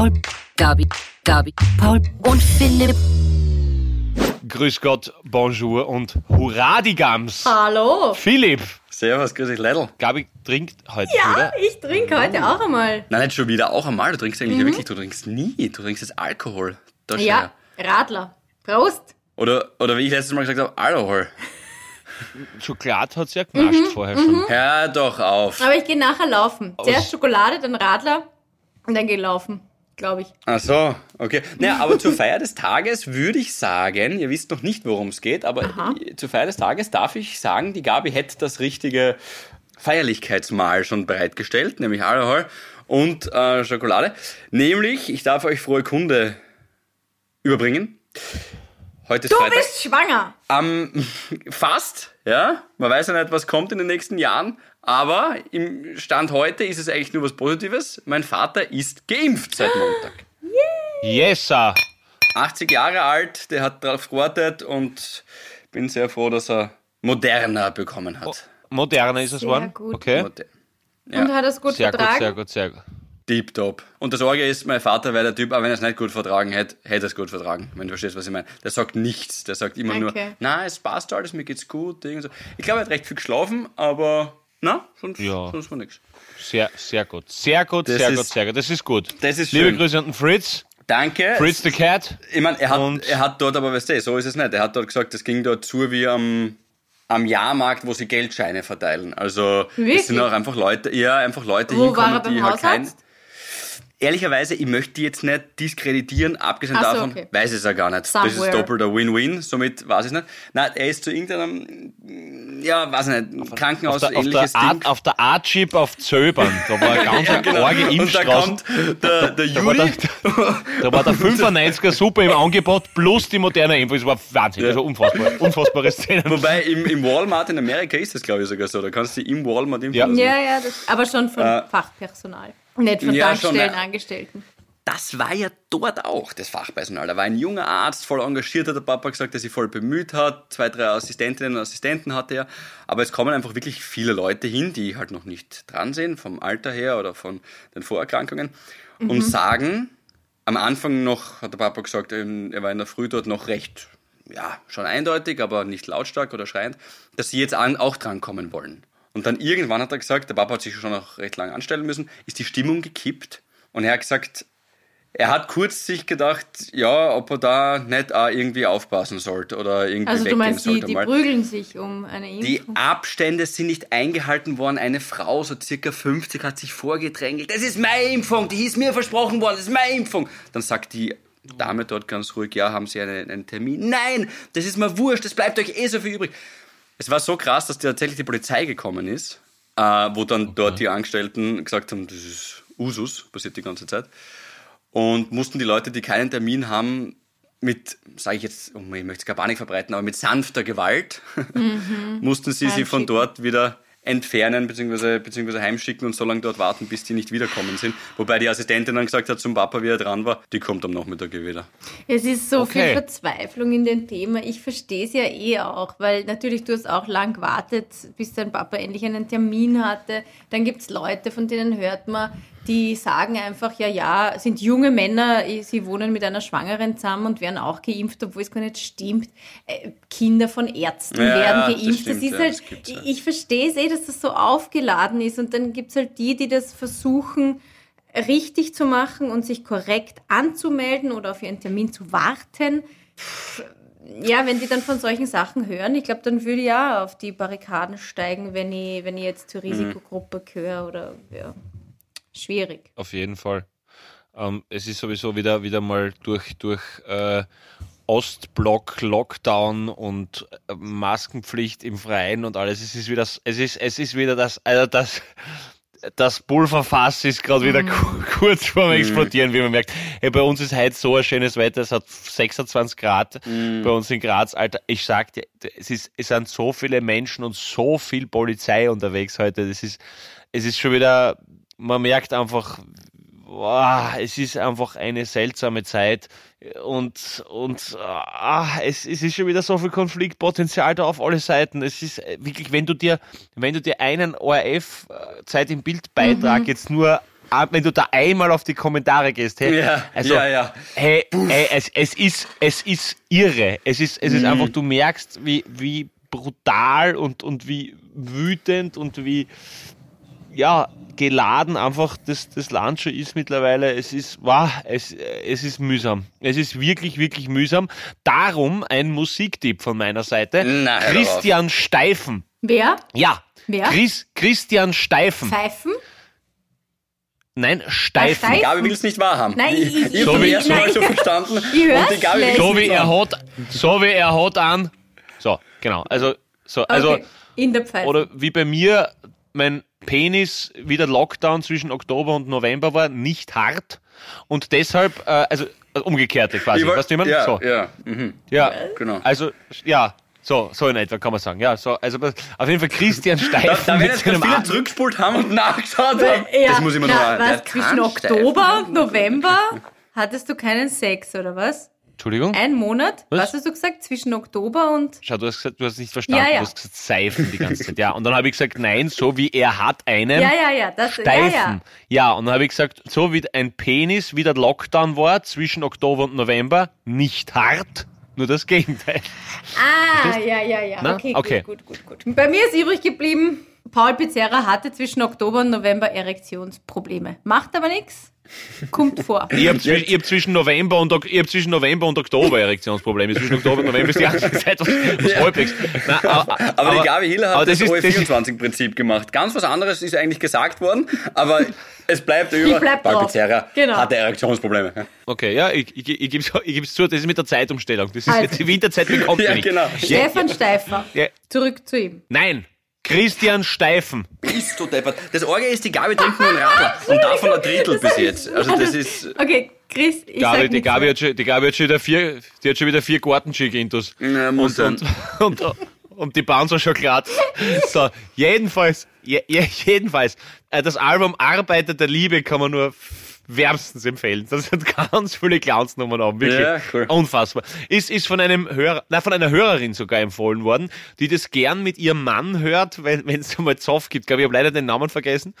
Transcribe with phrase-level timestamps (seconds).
[0.00, 0.12] Paul,
[0.56, 0.88] Gabi,
[1.26, 2.96] Gabi, Paul und Philipp.
[4.48, 7.44] Grüß Gott, Bonjour und Hurra die Gams.
[7.44, 8.14] Hallo.
[8.14, 9.90] Philipp, Servus, grüß dich, Leidl.
[9.98, 11.52] Gabi trinkt heute Ja, wieder.
[11.60, 13.04] ich trinke heute auch einmal.
[13.10, 14.12] Nein, nicht schon wieder, auch einmal.
[14.12, 15.54] Du trinkst eigentlich ja wirklich, du trinkst nie.
[15.68, 16.78] Du trinkst jetzt Alkohol.
[17.06, 17.26] Da schau Mhm.
[17.28, 17.90] Ja, her.
[17.98, 18.34] Radler.
[18.64, 19.02] Prost.
[19.36, 21.28] Oder, oder wie ich letztes Mal gesagt habe, Alkohol.
[22.58, 24.48] Schokolade hat sie ja genascht Mhm, vorher schon.
[24.48, 25.60] Hör doch auf.
[25.60, 26.74] Aber ich gehe nachher laufen.
[26.82, 28.22] Zuerst Schokolade, dann Radler
[28.86, 29.60] und dann gehe ich laufen,
[30.00, 30.28] glaube ich.
[30.46, 31.42] Ach so, okay.
[31.60, 35.20] Naja, aber zur Feier des Tages würde ich sagen, ihr wisst noch nicht, worum es
[35.20, 35.94] geht, aber Aha.
[36.16, 39.16] zur Feier des Tages darf ich sagen, die Gabi hätte das richtige
[39.78, 42.46] Feierlichkeitsmahl schon bereitgestellt, nämlich Alkohol
[42.86, 44.14] und äh, Schokolade.
[44.50, 46.34] Nämlich, ich darf euch frohe Kunde
[47.42, 47.98] überbringen.
[49.08, 49.58] Heute ist Du Freitag.
[49.58, 50.34] bist schwanger.
[50.48, 50.92] Am
[51.50, 52.62] fast, ja.
[52.78, 54.58] Man weiß ja nicht, was kommt in den nächsten Jahren.
[54.82, 58.00] Aber im Stand heute ist es eigentlich nur was Positives.
[58.06, 60.12] Mein Vater ist geimpft seit Montag.
[61.02, 61.74] Yes, sir.
[62.34, 65.24] 80 Jahre alt, der hat darauf gewartet und
[65.72, 66.70] bin sehr froh, dass er
[67.02, 68.48] Moderna bekommen hat.
[68.70, 69.94] Moderner ist es gut.
[69.94, 70.22] Okay.
[70.22, 70.44] Moder
[71.12, 72.18] Und hat es gut Sehr gut, vertragen?
[72.20, 72.82] sehr gut, sehr gut.
[73.26, 73.82] Tipptopp.
[73.98, 76.10] Und das Sorge ist, mein Vater wäre der Typ, aber wenn er es nicht gut
[76.10, 77.70] vertragen hätte, hätte er es gut vertragen.
[77.74, 78.46] Wenn du verstehst, was ich meine.
[78.64, 79.44] Der sagt nichts.
[79.44, 80.32] Der sagt immer nur, Okay.
[80.40, 82.04] na, es passt alles, mir geht's gut.
[82.04, 82.20] Ich
[82.64, 85.50] glaube, er hat recht viel geschlafen, aber na, sonst, Ja.
[85.50, 86.00] sonst war nichts.
[86.38, 87.30] Sehr, sehr gut.
[87.30, 88.56] Sehr gut, Das sehr ist- gut, sehr gut.
[88.56, 89.08] Das ist gut.
[89.20, 89.76] Das ist Liebe schön.
[89.78, 90.64] Grüße an den Fritz.
[90.86, 91.34] Danke.
[91.38, 92.18] Fritz the Cat.
[92.32, 94.52] Ich meine, er hat, er hat dort, aber weißt du, so ist es nicht.
[94.52, 96.56] Er hat dort gesagt, es ging dort zu wie am,
[97.06, 99.14] am Jahrmarkt, wo sie Geldscheine verteilen.
[99.14, 100.00] Also Wirklich?
[100.00, 102.60] es sind auch einfach Leute, ja, einfach Leute Wo hinkommen, war er beim die halt
[102.60, 102.90] kein.
[104.02, 107.26] Ehrlicherweise, ich möchte die jetzt nicht diskreditieren, abgesehen so, davon, okay.
[107.32, 108.12] weiß ich es ja gar nicht.
[108.14, 108.50] Das ist Somewhere.
[108.50, 110.24] doppelter Win-Win, somit weiß ich es nicht.
[110.54, 111.92] Nein, er ist zu irgendeinem,
[112.62, 114.62] ja, weiß ich nicht, Auf Krankenhaus, der, auf, der ähnliches Ding.
[114.62, 116.50] Art, auf der Art-Chip auf Zöbern.
[116.66, 117.62] Da war ganz Ja, ja, genau.
[117.62, 118.64] arge Und da kommt
[119.02, 123.38] der, der Da war Juri, der, da war der 95er super im Angebot plus die
[123.38, 123.94] moderne Info.
[123.96, 124.62] Das war Wahnsinn.
[124.64, 125.32] Das war unfassbar.
[125.38, 126.24] Unfassbare Szenen.
[126.26, 128.80] wobei im, im Walmart in Amerika ist das, glaube ich, sogar so.
[128.80, 130.30] Da kannst du im Walmart impfen Ja.
[130.36, 132.54] Ja, ja, das, aber schon von Äh, Fachpersonal.
[132.84, 134.42] Nicht von ja, schon, Tankstellenangestellten.
[134.84, 137.06] Das war ja dort auch das Fachpersonal.
[137.06, 140.14] Da war ein junger Arzt, voll engagiert, hat der Papa gesagt, der sich voll bemüht
[140.14, 140.52] hat.
[140.52, 142.46] Zwei, drei Assistentinnen und Assistenten hatte er.
[142.86, 146.40] Aber es kommen einfach wirklich viele Leute hin, die halt noch nicht dran sind, vom
[146.42, 147.40] Alter her oder von
[147.74, 148.50] den Vorerkrankungen,
[148.98, 149.90] und sagen,
[150.44, 153.46] am Anfang noch, hat der Papa gesagt, ähm, er war in der Früh dort noch
[153.46, 153.88] recht,
[154.28, 156.76] ja, schon eindeutig, aber nicht lautstark oder schreiend,
[157.16, 158.82] dass sie jetzt auch drankommen wollen.
[159.12, 161.84] Und dann irgendwann hat er gesagt, der Papa hat sich schon noch recht lange anstellen
[161.84, 164.46] müssen, ist die Stimmung gekippt und er hat gesagt,
[165.12, 169.88] er hat kurz sich gedacht, ja, ob er da nicht auch irgendwie aufpassen sollte oder
[169.88, 171.04] irgendwie Also du weggehen meinst, die, sollte die mal.
[171.04, 172.76] prügeln sich um eine Die Impfung?
[172.76, 174.78] Abstände sind nicht eingehalten worden.
[174.78, 177.50] Eine Frau, so circa 50, hat sich vorgedrängelt.
[177.50, 180.28] Das ist meine Impfung, die ist mir versprochen worden, das ist meine Impfung.
[180.52, 181.16] Dann sagt die
[181.58, 183.88] Dame dort ganz ruhig, ja, haben Sie einen, einen Termin?
[183.88, 186.30] Nein, das ist mir wurscht, es bleibt euch eh so viel übrig.
[187.00, 189.40] Es war so krass, dass tatsächlich die Polizei gekommen ist,
[189.76, 194.04] äh, wo dann dort die Angestellten gesagt haben, das ist Usus, passiert die ganze Zeit.
[194.90, 197.16] Und mussten die Leute, die keinen Termin haben,
[197.62, 201.22] mit, sage ich jetzt, oh, ich möchte es gar Panik verbreiten, aber mit sanfter Gewalt,
[202.20, 203.78] mussten sie sie von dort wieder
[204.10, 205.18] entfernen bzw.
[205.18, 207.94] beziehungsweise heimschicken und so lange dort warten, bis die nicht wiederkommen sind.
[208.16, 210.90] Wobei die Assistentin dann gesagt hat zum Papa, wie er dran war, die kommt am
[210.90, 211.66] Nachmittag eh wieder.
[212.06, 212.84] Es ist so Okay.
[212.84, 214.42] viel Verzweiflung in dem Thema.
[214.44, 218.52] Ich verstehe es ja eh auch, weil natürlich du hast auch lang gewartet, bis dein
[218.52, 220.24] Papa endlich einen Termin hatte.
[220.50, 222.30] Dann gibt es Leute, von denen hört man,
[222.66, 227.40] die sagen einfach, ja, ja, sind junge Männer, sie wohnen mit einer Schwangeren zusammen und
[227.40, 229.28] werden auch geimpft, obwohl es gar nicht stimmt.
[229.66, 232.06] Äh, Kinder von Ärzten Ja, werden das geimpft.
[232.06, 233.00] Das, stimmt, ist ja, halt, das ja.
[233.04, 236.36] ich verstehe es eh, dass das so aufgeladen ist und dann gibt es halt die,
[236.36, 237.60] die das versuchen,
[238.14, 242.82] richtig zu machen und sich korrekt anzumelden oder auf ihren Termin zu warten.
[243.16, 243.62] Pff,
[244.22, 247.16] Ja, wenn die dann von solchen Sachen hören, ich glaube, dann würde ich ja auf
[247.16, 251.54] die Barrikaden steigen, wenn ich, wenn ich jetzt zur Risikogruppe gehöre oder ja,
[252.34, 252.90] schwierig.
[252.96, 253.66] Auf jeden Fall.
[254.34, 257.42] Ähm, es ist sowieso wieder, wieder mal durch, durch äh,
[258.06, 262.80] Ostblock, Lockdown und äh, Maskenpflicht im Freien und alles.
[262.82, 265.22] Es ist wieder, es ist, es ist wieder das, also das,
[266.16, 269.92] das Pulverfass ist gerade wieder ku- kurz vorm Explodieren, wie man merkt.
[270.20, 274.10] Hey, bei uns ist heute so ein schönes Wetter, es hat 26 Grad bei uns
[274.10, 274.54] in Graz.
[274.54, 275.44] Alter, ich sag dir,
[275.76, 279.68] es, ist, es sind so viele Menschen und so viel Polizei unterwegs heute.
[279.68, 280.00] Das ist,
[280.52, 281.38] es ist schon wieder,
[281.80, 282.78] man merkt einfach,
[283.46, 286.28] boah, es ist einfach eine seltsame Zeit
[286.84, 291.82] und, und ah, es, es ist schon wieder so viel Konfliktpotenzial da auf alle Seiten.
[291.82, 293.18] Es ist äh, wirklich, wenn du dir,
[293.56, 297.20] wenn du dir einen ORF äh, Zeit im Bild Beitrag jetzt nur
[297.72, 300.74] wenn du da einmal auf die Kommentare gehst, hey, Ja, also, ja, ja.
[300.94, 303.78] hey, hey es, es ist, es ist irre.
[303.84, 304.48] Es ist, es ist Mhm.
[304.52, 309.48] einfach, du merkst, wie, wie brutal und, und wie wütend und wie,
[310.60, 313.92] ja, geladen einfach das, das Land schon ist mittlerweile.
[313.94, 316.24] Es ist, wow, es, es ist mühsam.
[316.40, 317.88] Es ist wirklich, wirklich mühsam.
[318.24, 320.64] Darum ein Musiktipp von meiner Seite.
[320.64, 322.44] Na, Christian Steifen.
[322.62, 322.96] Wer?
[323.14, 323.42] Ja.
[323.66, 323.84] Wer?
[323.88, 325.48] Chris, Christian Steifen.
[325.50, 325.92] Pfeifen?
[327.54, 328.36] Nein, Steifen.
[328.46, 328.62] Steifen?
[328.62, 329.54] Gabi will es nicht wahrhaben.
[329.56, 330.92] Nein, ich, ich- ich So wie- Mal nein.
[330.92, 331.58] so verstanden.
[331.74, 334.90] Ich und die Gabi so es wie nicht er hat, so wie er hat an.
[335.38, 336.04] So, genau.
[336.08, 336.34] Also,
[336.64, 337.24] so, also, okay.
[337.56, 338.06] in der Pfeife.
[338.06, 339.10] oder wie bei mir
[339.52, 344.00] mein Penis wieder Lockdown zwischen Oktober und November war, nicht hart.
[344.48, 346.86] Und deshalb, äh, also, also umgekehrte quasi.
[346.86, 347.28] Weißt du, wie man?
[347.28, 347.60] ja, so.
[347.62, 347.88] ja.
[348.04, 348.34] Mhm.
[348.50, 348.72] ja.
[348.96, 349.20] Genau.
[349.22, 349.50] Also,
[349.84, 350.14] ja.
[350.42, 351.60] So, so in etwa kann man sagen.
[351.60, 352.18] Ja, so, also
[352.56, 355.52] auf jeden Fall Christian Da, Steifen da werden mit jetzt viele Ar- zurückgespult haben und
[355.52, 356.46] nachgeschaut haben.
[356.52, 359.58] ja, das muss ich mir noch der was, zwischen Oktober und November
[360.14, 361.90] hattest du keinen Sex, oder was?
[362.20, 362.54] Entschuldigung?
[362.54, 363.24] Ein Monat?
[363.30, 363.38] Was?
[363.40, 364.02] Was hast du gesagt?
[364.02, 365.16] Zwischen Oktober und.
[365.22, 366.44] Schau, du hast gesagt, du hast nicht verstanden.
[366.44, 366.58] Ja, ja.
[366.60, 367.98] Du hast gesagt Seifen die ganze Zeit.
[367.98, 370.38] Ja, und dann habe ich gesagt, nein, so wie er hat einen.
[370.38, 370.90] Ja, ja, ja.
[370.90, 371.50] Das, Steifen.
[371.50, 371.80] ja.
[372.10, 375.82] Ja, und dann habe ich gesagt, so wie ein Penis wie der Lockdown war zwischen
[375.82, 378.06] Oktober und November, nicht hart,
[378.36, 379.22] nur das Gegenteil.
[379.78, 380.98] Ah, ja, ja, ja.
[381.02, 381.14] Na?
[381.14, 381.62] Okay, Okay.
[381.62, 382.36] gut, gut, gut, gut.
[382.36, 387.36] Bei mir ist übrig geblieben, Paul Pizzerra hatte zwischen Oktober und November Erektionsprobleme.
[387.44, 388.32] Macht aber nichts.
[388.90, 389.48] Kommt vor.
[389.52, 393.34] Ich habe hab zwischen, November und ich hab zwischen November und Oktober Erektionsprobleme.
[393.34, 395.72] Zwischen Oktober und November ist die ganze Zeit was, was halbwegs.
[396.08, 399.32] Nein, aber, Aber, die Gabi Hiller aber hat das, ist- ist- OE24-Prinzip gemacht.
[399.32, 401.60] Ganz was anderes ist eigentlich gesagt worden, aber
[402.08, 402.80] es bleibt über.
[402.80, 403.24] bleib Paul.
[403.24, 403.96] Pizzerra Genau.
[403.96, 405.06] hatte Erektionsprobleme.
[405.26, 408.08] Okay, ja, ich, ich, ich gebe es ich geb's zu, das ist mit der Zeitumstellung.
[408.08, 408.42] Das ist Also.
[408.42, 409.62] jetzt die Winterzeit bekommt Ja, mich.
[409.62, 409.86] genau.
[409.96, 411.04] Stefan Steifer.
[411.14, 411.26] Ja.
[411.48, 412.22] Zurück zu ihm.
[412.28, 412.64] Nein,
[413.10, 414.26] Christian Steifen.
[414.40, 415.16] Bist du deppert.
[415.32, 416.94] Das Orge ist, die Gabi trinkt nur einen Radler.
[417.08, 418.48] Und davon ein Drittel bis jetzt.
[418.52, 419.28] Also das ist...
[419.36, 422.40] Okay, Chris, ich Gabi, sag die, Gabi hat schon, die Gabi hat schon wieder vier,
[422.62, 424.14] die hat schon wieder vier Gartenski-Gintos.
[424.20, 425.02] Ja, muss und,
[425.40, 425.76] und, und,
[426.10, 427.28] und die Bahn so schon glatt.
[427.88, 430.36] So, jedenfalls, je, je, jedenfalls,
[430.70, 432.94] äh, das Album Arbeiter der Liebe kann man nur
[433.56, 434.46] wärmstens empfehlen.
[434.48, 436.60] Das sind ganz viele Clownsnummern haben, wirklich.
[436.60, 437.06] Ja, cool.
[437.08, 437.62] Unfassbar.
[437.88, 441.82] Ist, ist von einem Hörer, nein, von einer Hörerin sogar empfohlen worden, die das gern
[441.82, 444.24] mit ihrem Mann hört, wenn wenn es mal Zoff gibt.
[444.24, 445.54] Ich glaube, ich habe leider den Namen vergessen.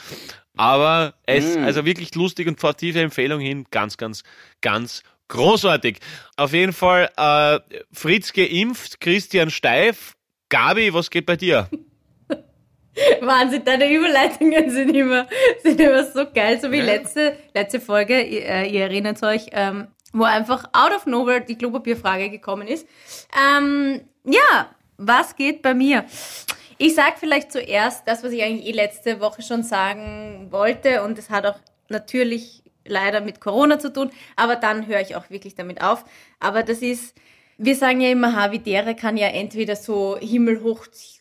[0.56, 1.64] Aber es, Mm.
[1.64, 4.24] also wirklich lustig und tiefe Empfehlung hin, ganz, ganz,
[4.60, 5.98] ganz großartig.
[6.36, 7.60] Auf jeden Fall, äh,
[7.92, 10.14] Fritz geimpft, Christian steif.
[10.48, 11.68] Gabi, was geht bei dir?
[13.20, 15.26] Wahnsinn, deine Überleitungen sind immer,
[15.62, 19.88] sind immer so geil, so wie letzte, letzte Folge, ihr, äh, ihr erinnert euch, ähm,
[20.12, 22.86] wo einfach out of nowhere die Klopapierfrage gekommen ist.
[23.38, 26.04] Ähm, ja, was geht bei mir?
[26.78, 31.18] Ich sag vielleicht zuerst das, was ich eigentlich eh letzte Woche schon sagen wollte und
[31.18, 31.58] es hat auch
[31.88, 36.04] natürlich leider mit Corona zu tun, aber dann höre ich auch wirklich damit auf.
[36.40, 37.14] Aber das ist,
[37.58, 41.19] wir sagen ja immer, Havidere kann ja entweder so himmelhoch hoch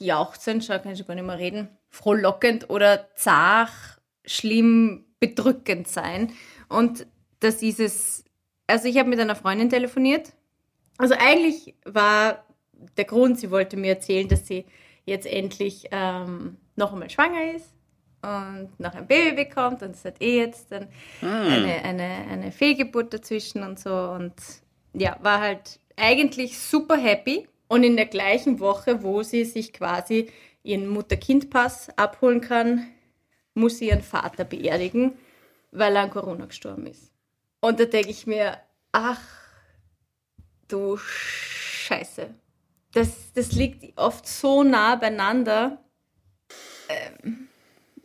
[0.00, 3.70] jauchzend, schau, kann ich schon gar nicht mehr reden, frohlockend oder zart,
[4.24, 6.32] schlimm, bedrückend sein.
[6.68, 7.06] Und
[7.40, 8.24] das ist es,
[8.66, 10.32] also ich habe mit einer Freundin telefoniert.
[10.98, 12.44] Also eigentlich war
[12.96, 14.66] der Grund, sie wollte mir erzählen, dass sie
[15.04, 17.74] jetzt endlich ähm, noch einmal schwanger ist
[18.22, 20.88] und noch ein Baby bekommt und es hat eh jetzt dann
[21.22, 24.34] eine, eine, eine Fehlgeburt dazwischen und so und
[24.92, 30.28] ja, war halt eigentlich super happy und in der gleichen Woche, wo sie sich quasi
[30.64, 32.88] ihren Mutter-Kind-Pass abholen kann,
[33.54, 35.12] muss sie ihren Vater beerdigen,
[35.70, 37.12] weil er an Corona gestorben ist.
[37.60, 38.58] Und da denke ich mir,
[38.90, 39.20] ach
[40.66, 42.34] du Scheiße.
[42.92, 45.78] Das, das liegt oft so nah beieinander.
[46.88, 47.46] Ähm,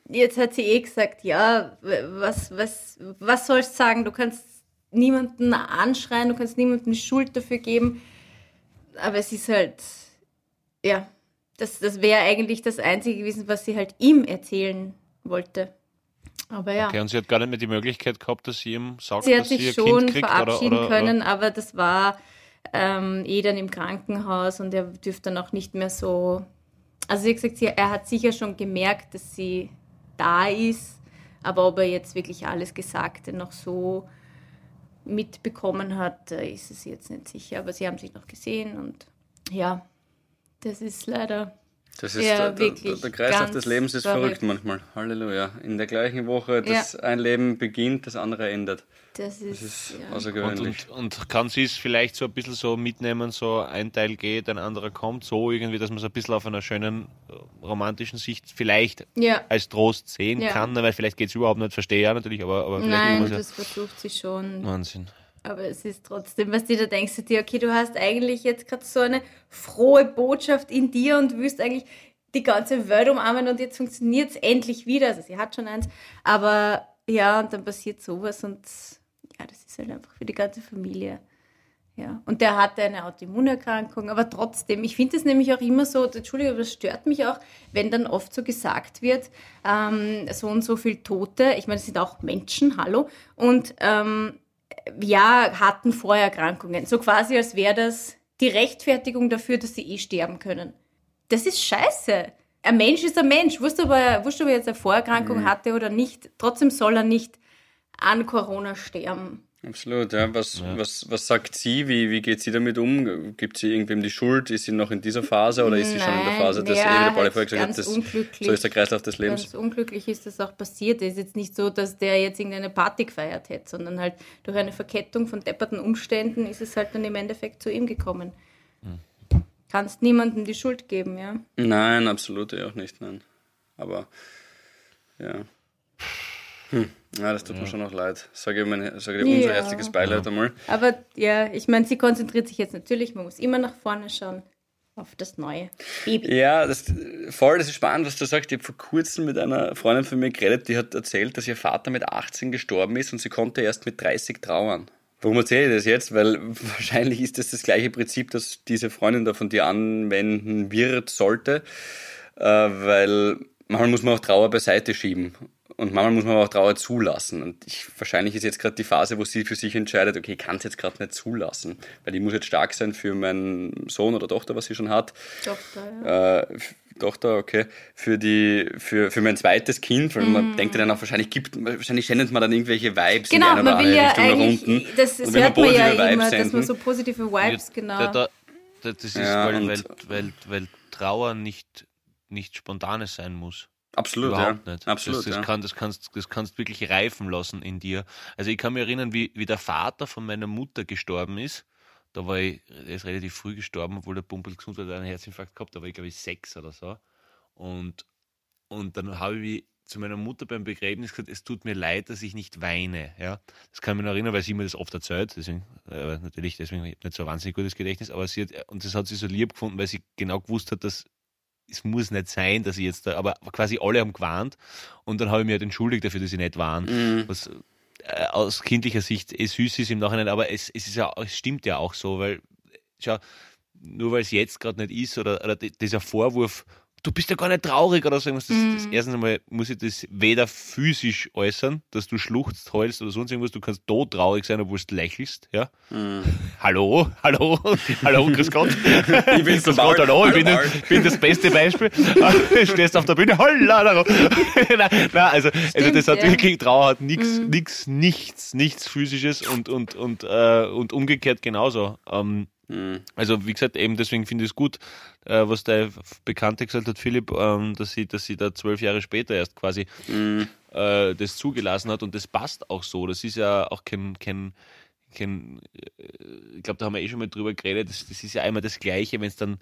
[0.08, 4.06] jetzt hat sie eh gesagt, ja, was, was, was sollst du sagen?
[4.06, 4.46] Du kannst
[4.92, 8.04] niemanden anschreien, du kannst niemandem die Schuld dafür geben.
[8.98, 9.84] Aber es ist halt,
[10.84, 11.08] ja,
[11.58, 15.74] das, das wäre eigentlich das Einzige gewesen, was sie halt ihm erzählen wollte.
[16.50, 16.88] Aber ja.
[16.88, 19.34] Okay, und sie hat gar nicht mehr die Möglichkeit gehabt, dass sie ihm sagt, Sie
[19.34, 22.20] hat dass sie sich ihr schon Kind kriegt verabschieden oder, oder, können, aber das war
[22.74, 26.46] ähm, eh dann im Krankenhaus und er dürfte dann auch nicht mehr so.
[27.08, 29.70] Also sie hat gesagt, sie, er hat sicher schon gemerkt, dass sie
[30.18, 31.00] da ist,
[31.42, 34.08] aber ob er jetzt wirklich alles Gesagte noch so
[35.06, 37.60] mitbekommen hat, ist es jetzt nicht sicher.
[37.60, 39.06] Aber sie haben sich noch gesehen und
[39.52, 39.86] ja,
[40.62, 41.58] das ist leider
[42.00, 44.40] Das ist Ja, der, der, wirklich, der Kreislauf des Lebens ist verrückt.
[44.40, 44.82] verrückt manchmal.
[44.96, 45.52] Halleluja.
[45.64, 48.84] In der gleichen Woche, dass ein Leben beginnt, das andere endet.
[49.18, 50.08] Das ist, Das ist ja.
[50.10, 50.90] Und, außergewöhnlich.
[50.90, 54.50] und, und kann sie es vielleicht so ein bisschen so mitnehmen, so ein Teil geht,
[54.50, 57.34] ein anderer kommt, so irgendwie, dass man es ein bisschen auf einer schönen äh,
[57.66, 59.42] romantischen Sicht vielleicht ja.
[59.48, 60.50] als Trost sehen Ja.
[60.52, 63.38] kann, weil vielleicht geht es überhaupt nicht, verstehe ja natürlich, aber, aber vielleicht Nein, ja
[63.38, 64.66] das versucht sie schon.
[64.66, 65.08] Wahnsinn.
[65.46, 68.68] Aber es ist trotzdem, was dir da denkst du dir, okay, du hast eigentlich jetzt
[68.68, 71.86] gerade so eine frohe Botschaft in dir und willst eigentlich
[72.34, 75.08] die ganze Welt umarmen und jetzt funktioniert es endlich wieder.
[75.08, 75.88] Also sie hat schon eins,
[76.24, 78.60] aber ja, und dann passiert sowas und
[79.40, 81.20] ja, das ist halt einfach für die ganze Familie.
[81.96, 86.04] Ja, und der hatte eine Autoimmunerkrankung, aber trotzdem, ich finde es nämlich auch immer so,
[86.04, 87.40] Entschuldigung, aber das stört mich auch,
[87.72, 89.30] wenn dann oft so gesagt wird,
[89.64, 94.40] ähm, so und so viel Tote, ich meine, es sind auch Menschen, hallo, und ähm,
[95.02, 96.86] ja, hatten Vorerkrankungen.
[96.86, 100.74] So quasi, als wäre das die Rechtfertigung dafür, dass sie eh sterben können.
[101.30, 102.32] Das ist scheiße.
[102.64, 103.62] Ein Mensch ist ein Mensch.
[103.62, 106.32] Wurscht, ob er, wurscht, ob er jetzt eine Vorerkrankung hatte oder nicht.
[106.38, 107.40] Trotzdem soll er nicht
[107.98, 109.48] an Corona sterben.
[109.66, 110.34] Absolut, ja.
[110.34, 111.88] Was, Was, was sagt sie?
[111.88, 113.36] Wie, wie geht sie damit um?
[113.36, 114.52] Gibt sie irgendwem die Schuld?
[114.52, 116.78] Ist sie noch in dieser Phase oder ist sie schon in der Nein, Phase, dass
[116.78, 118.48] ja, eh, wie der Pauli vorher gesagt hat, das, unglücklich.
[118.48, 119.44] so ist der Kreislauf des Lebens?
[119.44, 121.02] Ganz unglücklich ist das auch passiert.
[121.02, 124.56] Es ist jetzt nicht so, dass der jetzt irgendeine Party gefeiert hätte, sondern halt durch
[124.56, 128.32] eine Verkettung von depperten Umständen ist es halt dann im Endeffekt zu ihm gekommen.
[129.70, 131.36] Kannst niemandem die Schuld geben, ja.
[131.58, 133.22] Nein, absolut ja auch nicht, nein.
[133.78, 134.08] Aber
[135.20, 135.44] ja.
[136.72, 136.90] Hm.
[137.20, 138.28] Ja, das tut mir schon noch leid.
[138.34, 139.54] Sage ich, mein, sage dir unser Ja.
[139.54, 140.52] herzliches Beileid einmal.
[140.68, 144.44] Aber ja, ich meine, sie konzentriert sich jetzt natürlich, man muss immer nach vorne schauen,
[144.98, 145.70] auf das neue
[146.06, 146.34] Baby.
[146.36, 146.86] Ja, das,
[147.30, 148.52] voll, das ist spannend, was du sagst.
[148.52, 151.56] Ich habe vor kurzem mit einer Freundin von mir geredet, die hat erzählt, dass ihr
[151.56, 154.90] Vater mit 18 gestorben ist und sie konnte erst mit 30 trauern.
[155.22, 156.14] Warum erzähle ich das jetzt?
[156.14, 161.10] Weil wahrscheinlich ist das das gleiche Prinzip, das diese Freundin da von dir anwenden wird,
[161.10, 161.64] sollte.
[162.38, 165.34] Äh, weil manchmal muss man auch Trauer beiseite schieben.
[165.78, 167.44] Und manchmal muss man aber auch Trauer zulassen.
[167.44, 170.38] Und ich, wahrscheinlich ist jetzt gerade die Phase, wo sie für sich entscheidet, okay, ich
[170.38, 171.78] kann es jetzt gerade nicht zulassen.
[172.06, 175.14] Weil ich muss jetzt stark sein für meinen Sohn oder Tochter, was sie schon hat.
[175.44, 176.40] Tochter, ja.
[176.40, 176.58] Äh,
[176.98, 181.02] Tochter, okay, für die, für, für mein zweites Kind, weil man denkt ja dann auch,
[181.02, 183.36] wahrscheinlich gibt, wahrscheinlich sendet man dann irgendwelche Vibes Mhm.
[183.36, 184.88] Genau, in die eine man oder andere ja Richtung nach eigentlich, unten.
[184.96, 187.98] das, hört man ja positive Vibes immer, dass man senden- so positive Vibes, genau.
[188.00, 188.30] Da, da,
[188.82, 191.86] da, das ist, Ja, weil, weil, weil, weil Trauer nicht,
[192.30, 193.68] nicht spontanes sein muss.
[193.96, 194.74] Absolut, Überhaupt ja.
[194.74, 194.88] nicht.
[194.88, 195.42] Absolut, das, das, ja.
[195.42, 198.06] kann, das, kannst, das kannst wirklich reifen lassen in dir.
[198.38, 201.66] Also ich kann mich erinnern, wie, wie der Vater von meiner Mutter gestorben ist.
[202.14, 205.56] Da war ich, er ist relativ früh gestorben, obwohl der Pumpel gesund hat einen Herzinfarkt
[205.56, 206.98] gehabt, da war ich glaube ich sechs oder so.
[207.56, 208.06] Und,
[208.70, 212.22] und dann habe ich zu meiner Mutter beim Begräbnis gesagt, es tut mir leid, dass
[212.22, 213.14] ich nicht weine.
[213.20, 213.40] Ja?
[213.72, 215.36] Das kann ich mich noch erinnern, weil sie mir das oft erzählt.
[215.36, 218.50] Deswegen, äh, natürlich, deswegen habe ich nicht so ein wahnsinnig gutes Gedächtnis, aber sie hat,
[218.68, 221.06] und das hat sie so lieb gefunden, weil sie genau gewusst hat, dass
[221.70, 224.58] es muss nicht sein, dass ich jetzt da, aber quasi alle haben gewarnt
[225.04, 226.86] und dann habe ich mich halt entschuldigt dafür, dass sie nicht waren.
[226.86, 227.24] Mhm.
[227.28, 227.48] Was
[228.04, 231.36] äh, aus kindlicher Sicht eh süß ist im Nachhinein, aber es, es ist ja, es
[231.38, 232.42] stimmt ja auch so, weil,
[233.00, 233.18] schau,
[233.82, 236.66] nur weil es jetzt gerade nicht ist oder, oder di- dieser Vorwurf,
[237.06, 239.78] du bist ja gar nicht traurig oder so irgendwas, das, das erstens einmal muss ich
[239.78, 244.60] das weder physisch äußern, dass du schluchzt, heulst oder sonst irgendwas, du kannst todtraurig sein,
[244.60, 245.70] obwohl du lächelst, ja.
[246.60, 247.60] Hallo, hallo,
[248.04, 248.70] hallo, grüß Gott.
[248.70, 250.48] Ich der grüß Gott, hallo, ich bin,
[250.90, 251.92] bin das beste Beispiel.
[252.66, 254.04] Stehst auf der Bühne, holla, hallo.
[254.70, 256.32] nein, nein, also, also das hat ja.
[256.32, 261.98] wirklich, Trauer hat nichts, nichts, nichts, nichts physisches und, und, und, äh, und umgekehrt genauso.
[262.10, 263.02] Ähm, Mhm.
[263.16, 264.80] also wie gesagt, eben deswegen finde ich es gut,
[265.26, 265.90] äh, was der
[266.24, 269.86] Bekannte gesagt hat, Philipp, ähm, dass sie, dass sie da zwölf Jahre später erst quasi
[270.08, 270.48] Mhm.
[270.72, 273.06] äh, das zugelassen hat und das passt auch so.
[273.08, 274.54] Das ist ja auch kein, kein,
[275.14, 275.60] kein
[275.98, 276.04] äh,
[276.58, 278.62] ich glaube, da haben wir eh schon mal drüber geredet, das, das ist ja einmal
[278.62, 279.60] das Gleiche, wenn es dann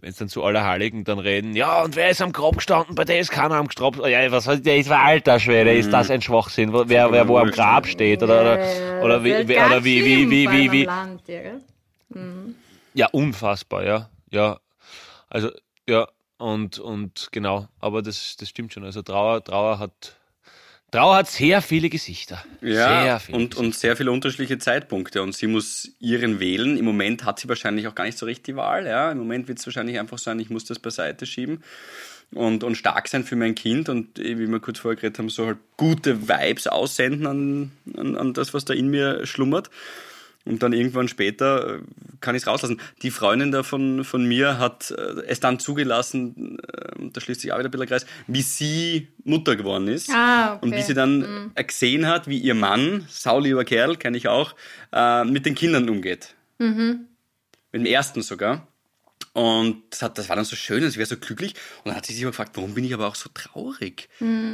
[0.00, 2.94] wenn es dann zu Allerheiligen dann reden, ja, und wer ist am Grab gestanden?
[2.94, 3.96] Bei der ist keiner am Grab.
[4.08, 6.72] Ja, was hat der ist war alter Schwede, ist das ein Schwachsinn?
[6.72, 10.50] Wer, wer wo am Grab steht oder, oder, oder, wie, wie, oder wie, wie, wie,
[10.50, 10.88] wie, wie,
[12.14, 12.54] Land,
[12.94, 14.10] ja, unfassbar, ja.
[14.30, 14.60] Ja.
[15.28, 15.50] Also,
[15.88, 18.84] ja, und, und genau, aber das, das stimmt schon.
[18.84, 20.16] Also Trauer, Trauer hat
[20.90, 22.44] Trauer hat sehr viele Gesichter.
[22.60, 25.22] Ja, sehr viele und, und sehr viele unterschiedliche Zeitpunkte.
[25.22, 26.76] Und sie muss ihren wählen.
[26.76, 28.86] Im Moment hat sie wahrscheinlich auch gar nicht so richtig die Wahl.
[28.86, 29.10] Ja.
[29.10, 31.62] Im Moment wird es wahrscheinlich einfach sein, ich muss das beiseite schieben
[32.34, 35.28] und, und stark sein für mein Kind und eh, wie wir kurz vorher geredet haben,
[35.28, 39.70] so halt gute Vibes aussenden an, an, an das, was da in mir schlummert.
[40.44, 41.78] Und dann irgendwann später äh,
[42.20, 42.80] kann ich es rauslassen.
[43.02, 47.52] Die Freundin da von, von mir hat äh, es dann zugelassen, äh, da schließt sich
[47.52, 50.10] auch wieder ein bisschen der Kreis, wie sie Mutter geworden ist.
[50.10, 50.64] Ah, okay.
[50.64, 54.54] Und wie sie dann äh, gesehen hat, wie ihr Mann, saulieber Kerl, kenne ich auch,
[55.24, 56.34] mit den Kindern umgeht.
[56.58, 57.06] Mit
[57.72, 58.66] dem ersten sogar.
[59.32, 61.54] Und das, hat, das war dann so schön, es wäre so glücklich.
[61.78, 64.10] Und dann hat sie sich aber gefragt, warum bin ich aber auch so traurig?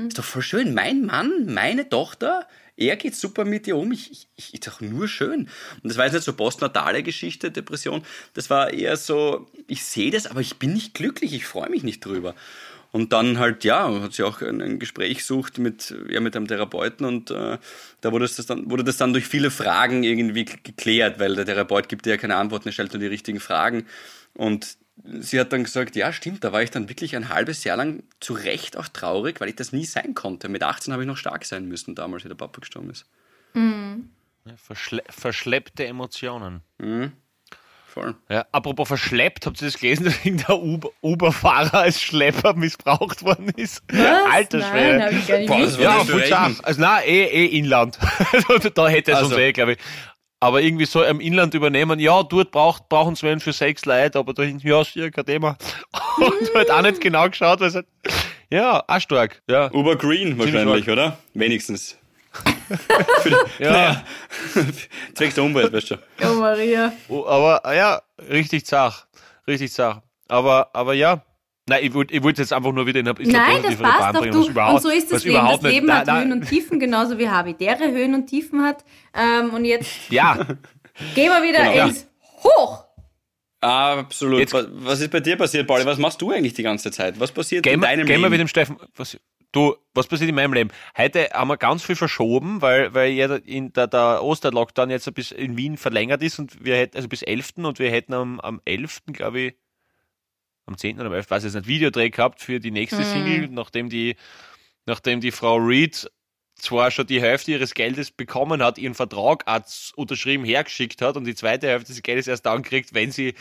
[0.06, 0.74] Ist doch voll schön.
[0.74, 2.46] Mein Mann, meine Tochter,
[2.78, 3.92] er geht super mit ihr um.
[3.92, 5.48] Ich, ich, ich ist nur schön.
[5.82, 8.02] Und das war jetzt nicht so postnatale Geschichte, Depression.
[8.34, 11.34] Das war eher so, ich sehe das, aber ich bin nicht glücklich.
[11.34, 12.34] Ich freue mich nicht drüber.
[12.90, 16.48] Und dann halt, ja, hat sie auch ein, ein Gespräch gesucht mit, ja, mit einem
[16.48, 17.58] Therapeuten und äh,
[18.00, 21.90] da wurde das, dann, wurde das dann durch viele Fragen irgendwie geklärt, weil der Therapeut
[21.90, 23.84] gibt dir ja keine Antworten, er stellt nur die richtigen Fragen.
[24.32, 27.76] Und sie hat dann gesagt, ja, stimmt, da war ich dann wirklich ein halbes Jahr
[27.76, 30.48] lang zu Recht auch traurig, weil ich das nie sein konnte.
[30.48, 33.06] Mit 18 habe ich noch stark sein müssen, damals, wie der Papa gestorben ist.
[34.56, 36.62] Verschle verschleppte Emotionen.
[37.86, 38.14] Voll.
[38.28, 43.48] Ja, apropos verschleppt, habt ihr das gelesen, dass irgendein Uber- Uber-Fahrer als Schlepper missbraucht worden
[43.56, 43.82] ist?
[43.90, 44.32] Was?
[44.32, 45.46] Alter Nein, Schwede.
[45.46, 46.60] Boah, das war Ja, voll scharf.
[46.62, 47.98] Also nein, eh, eh Inland.
[48.74, 49.30] Da hätte es Also.
[49.34, 49.78] uns eh, glaube ich.
[50.40, 54.18] Aber irgendwie so im Inland übernehmen, ja, dort braucht, brauchen es wen für sechs Leute,
[54.18, 55.56] aber da hinten, ja, sicher kein Thema.
[56.18, 57.86] Und halt auch nicht genau geschaut, weil es halt,
[58.50, 59.42] ja, auch stark.
[59.48, 60.92] Ja, Uber Green wahrscheinlich, stark.
[60.96, 61.18] oder?
[61.34, 61.96] Wenigstens.
[63.22, 63.72] Für die, Ja.
[63.72, 64.04] naja,
[65.14, 65.96] zwecks der Umwelt, weißt du.
[66.22, 66.92] Oh, Maria.
[67.08, 69.06] Aber ja, richtig zach.
[69.46, 70.02] Richtig zach.
[70.28, 71.22] Aber, aber ja.
[71.68, 73.32] Nein, ich wollte ich wollte jetzt einfach nur wieder in eine Nein,
[73.62, 74.26] das positivere passt doch.
[74.26, 74.48] Du.
[74.48, 75.36] überhaupt- Und so ist das Leben.
[75.46, 76.22] Das Leben hat nein.
[76.28, 78.84] Höhen und Tiefen, genauso wie Habitäre Höhen und Tiefen hat.
[79.14, 80.34] Ähm, und jetzt Ja,
[81.14, 81.86] gehen wir wieder Genau.
[81.88, 82.06] ins
[82.42, 82.84] Hoch.
[83.60, 84.38] Absolut.
[84.40, 85.84] Jetzt- was, ist bei dir passiert, Pauli?
[85.84, 87.18] Was machst du eigentlich die ganze Zeit?
[87.18, 88.30] Was passiert gehen in wir, deinem gehen wir Leben?
[88.30, 88.76] mit dem Steffen.
[88.96, 89.18] Was,
[89.52, 90.70] du, was passiert in meinem Leben?
[90.96, 95.32] Heute haben wir ganz viel verschoben, weil, weil ja in der, der Osterlockdown jetzt bis
[95.32, 97.54] in Wien verlängert ist und wir hätten, also bis 11.
[97.56, 99.00] und wir hätten am, am 11.
[99.12, 99.54] glaube ich,
[100.68, 100.96] am 10.
[100.96, 101.30] oder am 11.
[101.30, 104.16] weiß ich jetzt nicht, Videodreh gehabt für die nächste Single, nachdem die,
[104.86, 106.08] nachdem die Frau Reed
[106.56, 109.44] zwar schon die Hälfte ihres Geldes bekommen hat, ihren Vertrag
[109.96, 113.34] unterschrieben hergeschickt hat und die zweite Hälfte des Geldes erst dann kriegt, wenn sie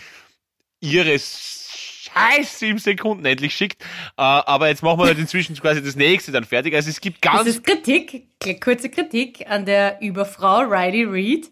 [0.79, 3.81] ihre scheiß sieben Sekunden endlich schickt.
[3.81, 6.75] Äh, aber jetzt machen wir halt inzwischen quasi das nächste dann fertig.
[6.75, 8.27] Also es gibt Das ganz, ist Kritik,
[8.61, 11.51] kurze Kritik an der Überfrau Riley Reid.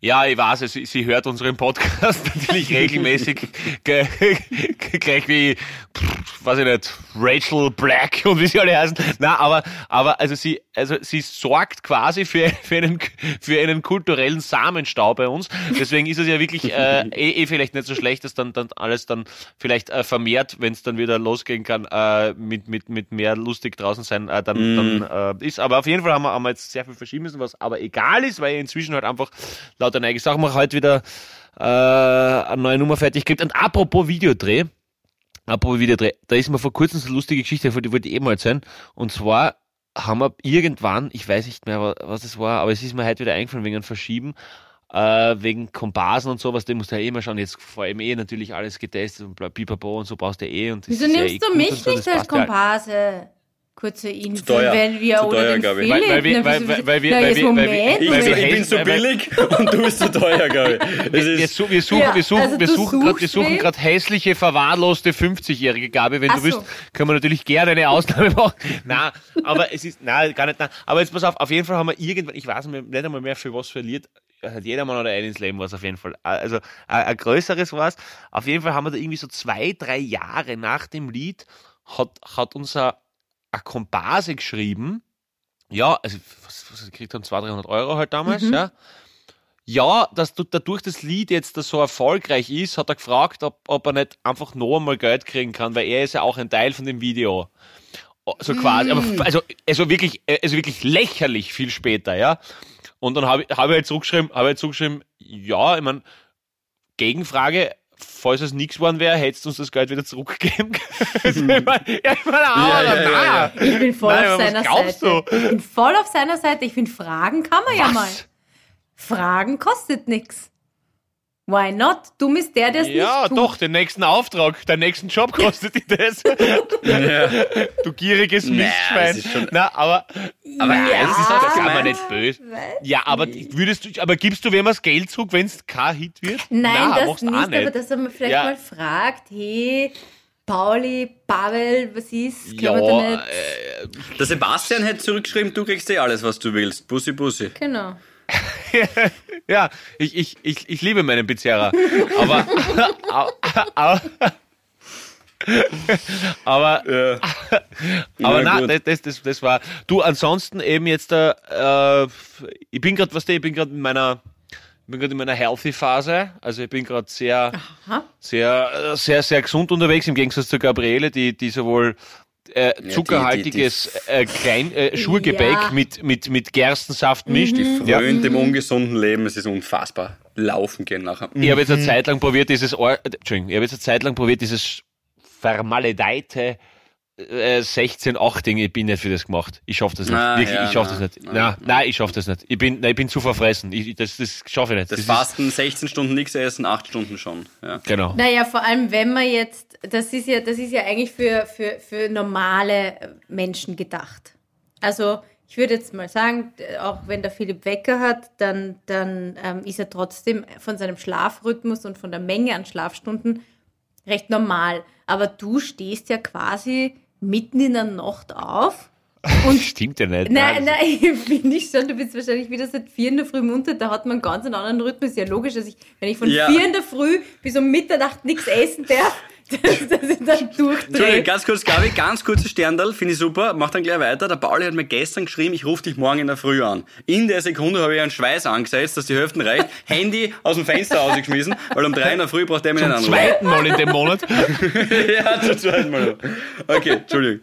[0.00, 3.48] Ja, ich weiß, sie, sie hört unseren Podcast natürlich regelmäßig,
[3.84, 5.56] ge- ge- gleich wie,
[5.96, 8.96] pff, weiß ich nicht, Rachel Black und wie sie alle heißen.
[9.18, 12.98] Na, aber, aber, also sie, also sie sorgt quasi für, für einen,
[13.40, 15.48] für einen kulturellen Samenstau bei uns.
[15.78, 18.68] Deswegen ist es ja wirklich äh, eh, eh vielleicht nicht so schlecht, dass dann, dann
[18.76, 19.24] alles dann
[19.58, 23.76] vielleicht äh, vermehrt, wenn es dann wieder losgehen kann, äh, mit, mit, mit mehr lustig
[23.76, 25.58] draußen sein, äh, dann, dann äh, ist.
[25.60, 27.80] Aber auf jeden Fall haben wir, haben wir jetzt sehr viel verschieben müssen, was aber
[27.80, 29.30] egal ist, weil inzwischen halt einfach
[29.78, 31.02] lauter neue Sachen mache, heute wieder
[31.58, 33.42] äh, eine neue Nummer fertig gekriegt.
[33.42, 34.64] Und apropos Videodreh,
[35.46, 38.20] apropos Videodreh, da ist mir vor kurzem so eine lustige Geschichte, die wollte ich eh
[38.20, 38.60] mal erzählen.
[38.94, 39.56] Und zwar
[39.96, 43.04] haben wir irgendwann, ich weiß nicht mehr, wa- was es war, aber es ist mir
[43.06, 44.34] heute wieder eingefallen wegen einem Verschieben,
[44.92, 47.38] äh, wegen Komparsen und sowas, den musst du ja eh mal schauen.
[47.38, 50.70] Jetzt vor allem eh natürlich alles getestet und bla, pipapo und so brauchst du eh.
[50.70, 53.28] Und Wieso ist ja nimmst eh du mich so, nicht das als passt ja.
[53.78, 54.72] Kurze Info, teuer.
[54.72, 55.92] weil wir Zu oder teuer, den glaub ich.
[55.92, 56.08] Philipp.
[56.08, 58.64] Weil- weil wir- weil- weil- weil wir- weil wir- weil wir- Weil wir ich bin
[58.64, 61.12] so weil wir- billig und du bist so teuer, glaube ich.
[61.12, 63.78] Wir, ist, su- wir suchen, Ja, wir suchen, also wir suchen gerade, wir suchen gerade
[63.78, 66.22] hässliche, verwahrloste 50-jährige Gabi.
[66.22, 66.64] Wenn Ach du willst, so.
[66.94, 68.54] können wir natürlich gerne eine Ausnahme machen.
[68.86, 69.12] na,
[69.44, 70.70] aber es ist, na, gar nicht, na.
[70.86, 73.36] Aber jetzt pass auf, auf jeden Fall haben wir irgendwann, ich weiß nicht einmal mehr
[73.36, 74.08] für was verliert,
[74.42, 76.14] hat jedermann oder ein ins Leben was auf jeden Fall.
[76.22, 76.56] Also
[76.88, 77.96] ein, ein größeres war es.
[78.30, 81.44] Auf jeden Fall haben wir da irgendwie so zwei, drei Jahre nach dem Lied
[81.84, 82.96] hat, hat unser
[83.52, 85.02] eine Komparse geschrieben.
[85.70, 88.72] Ja, also was, was gekriegt haben, 200, 300 Euro halt damals, ja.
[89.68, 93.84] Ja, dass du dadurch das Lied jetzt so erfolgreich ist, hat er gefragt, ob, ob
[93.86, 96.72] er nicht einfach noch einmal Geld kriegen kann, weil er ist ja auch ein Teil
[96.72, 97.48] von dem Video.
[98.38, 102.38] So quasi, aber also, also wirklich, also wirklich lächerlich viel später, ja.
[103.00, 106.02] Und dann habe ich, habe ich halt zurückgeschrieben, habe ich halt zurückgeschrieben, ja, ich meine,
[106.96, 111.48] Gegenfrage, falls es nichts geworden wäre, hättest du uns das Geld wieder zurückgegeben können.
[111.58, 113.62] ich meine, ja, ich meine, ah, Ja, oder ja, ja, na?
[113.62, 115.24] Ich bin voll Nein, auf was seiner glaubst Seite.
[115.30, 115.36] du?
[115.36, 116.64] Ich bin voll auf seiner Seite.
[116.64, 118.02] Ich finde, Fragen kann man ja mal.
[118.06, 118.28] Was?
[118.96, 120.50] Fragen kostet nichts.
[121.48, 121.98] Why not?
[122.18, 123.38] Du bist der, der es Ja, nicht tut.
[123.38, 126.22] doch, den nächsten Auftrag, den nächsten Job kostet dich das.
[127.84, 129.48] Du gieriges Naja, Mistschwein.
[129.52, 130.06] Na, aber,
[130.58, 131.82] aber Ja, das ist das was?
[131.84, 132.40] nicht böse.
[132.82, 136.20] Ja, aber würdest du, aber gibst du wem das Geld zurück, wenn es kein Hit
[136.22, 136.40] wird?
[136.50, 138.42] Nein, Nein, das machst nicht, aber dass er mir vielleicht Ja.
[138.44, 139.92] mal fragt, hey,
[140.46, 142.60] Pauli, Pavel, was ist?
[142.60, 143.22] Ja, Können wir da nicht?
[143.28, 146.88] äh, der Sebastian hätte zurückgeschrieben, du kriegst eh alles, was du willst.
[146.88, 147.50] Bussi, bussi.
[147.58, 147.94] Genau.
[149.48, 151.72] ja, ich, ich, ich, ich liebe meinen Pizzeria.
[152.18, 152.46] Aber,
[153.74, 154.00] aber,
[156.44, 157.20] aber, Ja.
[158.22, 158.86] aber Na na, gut.
[158.86, 159.60] das, das, das war.
[159.86, 162.08] Du, ansonsten eben jetzt, äh, äh,
[162.70, 164.22] ich bin gerade, was der, ich bin gerade in meiner,
[164.86, 166.30] bin gerade in meiner Healthy-Phase.
[166.40, 167.52] Also ich bin gerade sehr,
[167.86, 168.04] Aha.
[168.18, 171.96] sehr, äh, sehr, sehr gesund unterwegs, im Gegensatz zu Gabriele, die, die sowohl
[172.54, 175.70] äh, die- zuckerhaltiges Äh, Klein, äh, Schulgebäck Ja.
[175.72, 177.56] mit, mit, mit Gerstensaft mischt.
[177.56, 178.00] Frönt Ja.
[178.00, 180.16] im ungesunden Leben, es ist unfassbar.
[180.34, 181.30] Laufen gehen nachher.
[181.34, 183.80] Ich habe jetzt eine Zeit lang probiert, dieses, Or äh, Entschuldigung, ich habe jetzt eine
[183.80, 184.82] Zeit lang probiert, dieses
[185.40, 186.58] vermaledeite
[187.18, 188.58] äh, 16-8-Ding.
[188.58, 189.62] Ich bin nicht für das gemacht.
[189.66, 190.16] Ich schaffe das nicht.
[190.16, 191.26] Ah, Wirklich, ja, ich schaffe na, das nicht.
[191.26, 192.44] na, Na, nein, ich schaffe das nicht.
[192.48, 193.72] Ich bin, nein, ich bin zu verfressen.
[193.72, 194.92] Ich, das das schaffe ich nicht.
[194.92, 197.46] Das ist- Fasten 16 Stunden nichts essen, 8 Stunden schon.
[197.62, 197.78] Ja.
[197.78, 198.12] Genau.
[198.14, 201.78] Naja, vor allem, wenn man jetzt, das ist ja, das ist ja eigentlich für, für,
[201.80, 204.34] für normale Menschen gedacht.
[204.80, 209.60] Also, ich würde jetzt mal sagen, auch wenn der Philipp Wecker hat, dann, dann ähm,
[209.64, 213.40] ist er trotzdem von seinem Schlafrhythmus und von der Menge an Schlafstunden
[214.06, 214.82] recht normal.
[215.06, 218.90] Aber du stehst ja quasi mitten in der Nacht auf.
[219.48, 220.30] Und Stimmt ja nicht.
[220.30, 221.88] Nein, nein, finde ich schon.
[221.88, 223.74] Du bist wahrscheinlich wieder seit vier in der Früh munter.
[223.74, 225.16] Da hat man einen ganz anderen Rhythmus.
[225.16, 226.46] Ja, logisch, dass ich, wenn ich von Ja.
[226.48, 229.16] vier in der Früh bis um Mitternacht nichts essen darf,
[229.62, 231.22] dass, dass ich dann Entschuldigung, durchdrehe.
[231.22, 234.26] ganz kurz, Gabi, ganz kurzes Sterndal, finde ich super, mach dann gleich weiter.
[234.28, 236.84] Der Pauli hat mir gestern geschrieben, ich rufe dich morgen in der Früh an.
[237.06, 240.64] In der Sekunde habe ich einen Schweiß angesetzt, dass die Hälfte reicht, Handy aus dem
[240.64, 243.28] Fenster rausgeschmissen, weil um drei in der Früh braucht der mich nicht Zum anrufen.
[243.28, 244.20] zweiten Mal in dem Monat.
[244.28, 246.16] ja, zum zweiten Mal.
[246.66, 247.40] Okay, Entschuldigung.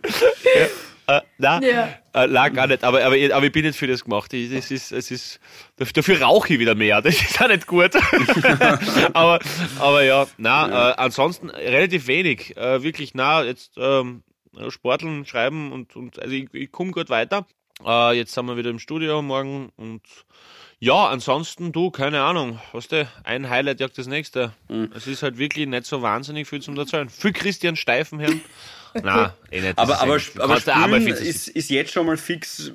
[1.08, 1.90] Äh, nein, Ja.
[2.14, 2.84] äh, nein, gar nicht.
[2.84, 4.34] Aber, aber, ich- aber ich bin nicht für das gemacht.
[4.34, 5.40] Ich, das ist, es ist,
[5.78, 7.02] dafür rauche ich wieder mehr.
[7.04, 7.92] Das ist auch nicht gut.
[9.14, 9.40] aber,
[9.80, 12.56] aber ja, na, Äh, ansonsten relativ wenig.
[12.58, 14.24] Äh, wirklich, na, jetzt ähm,
[14.70, 17.46] Sporteln, schreiben und, und also ich, ich komme gut weiter.
[17.86, 20.02] Äh, jetzt sind wir wieder im Studio morgen und
[20.80, 24.52] ja, ansonsten du, keine Ahnung, weißt du, ein Highlight jagt das nächste.
[24.68, 24.92] Mhm.
[24.94, 27.10] Es ist halt wirklich nicht so wahnsinnig viel zum Erzählen.
[27.10, 28.42] Für Christian Steifenherrn.
[29.02, 29.78] Na, eh nicht.
[29.78, 32.72] Aber, ist aber, aber Spülen ist, ist jetzt schon mal fix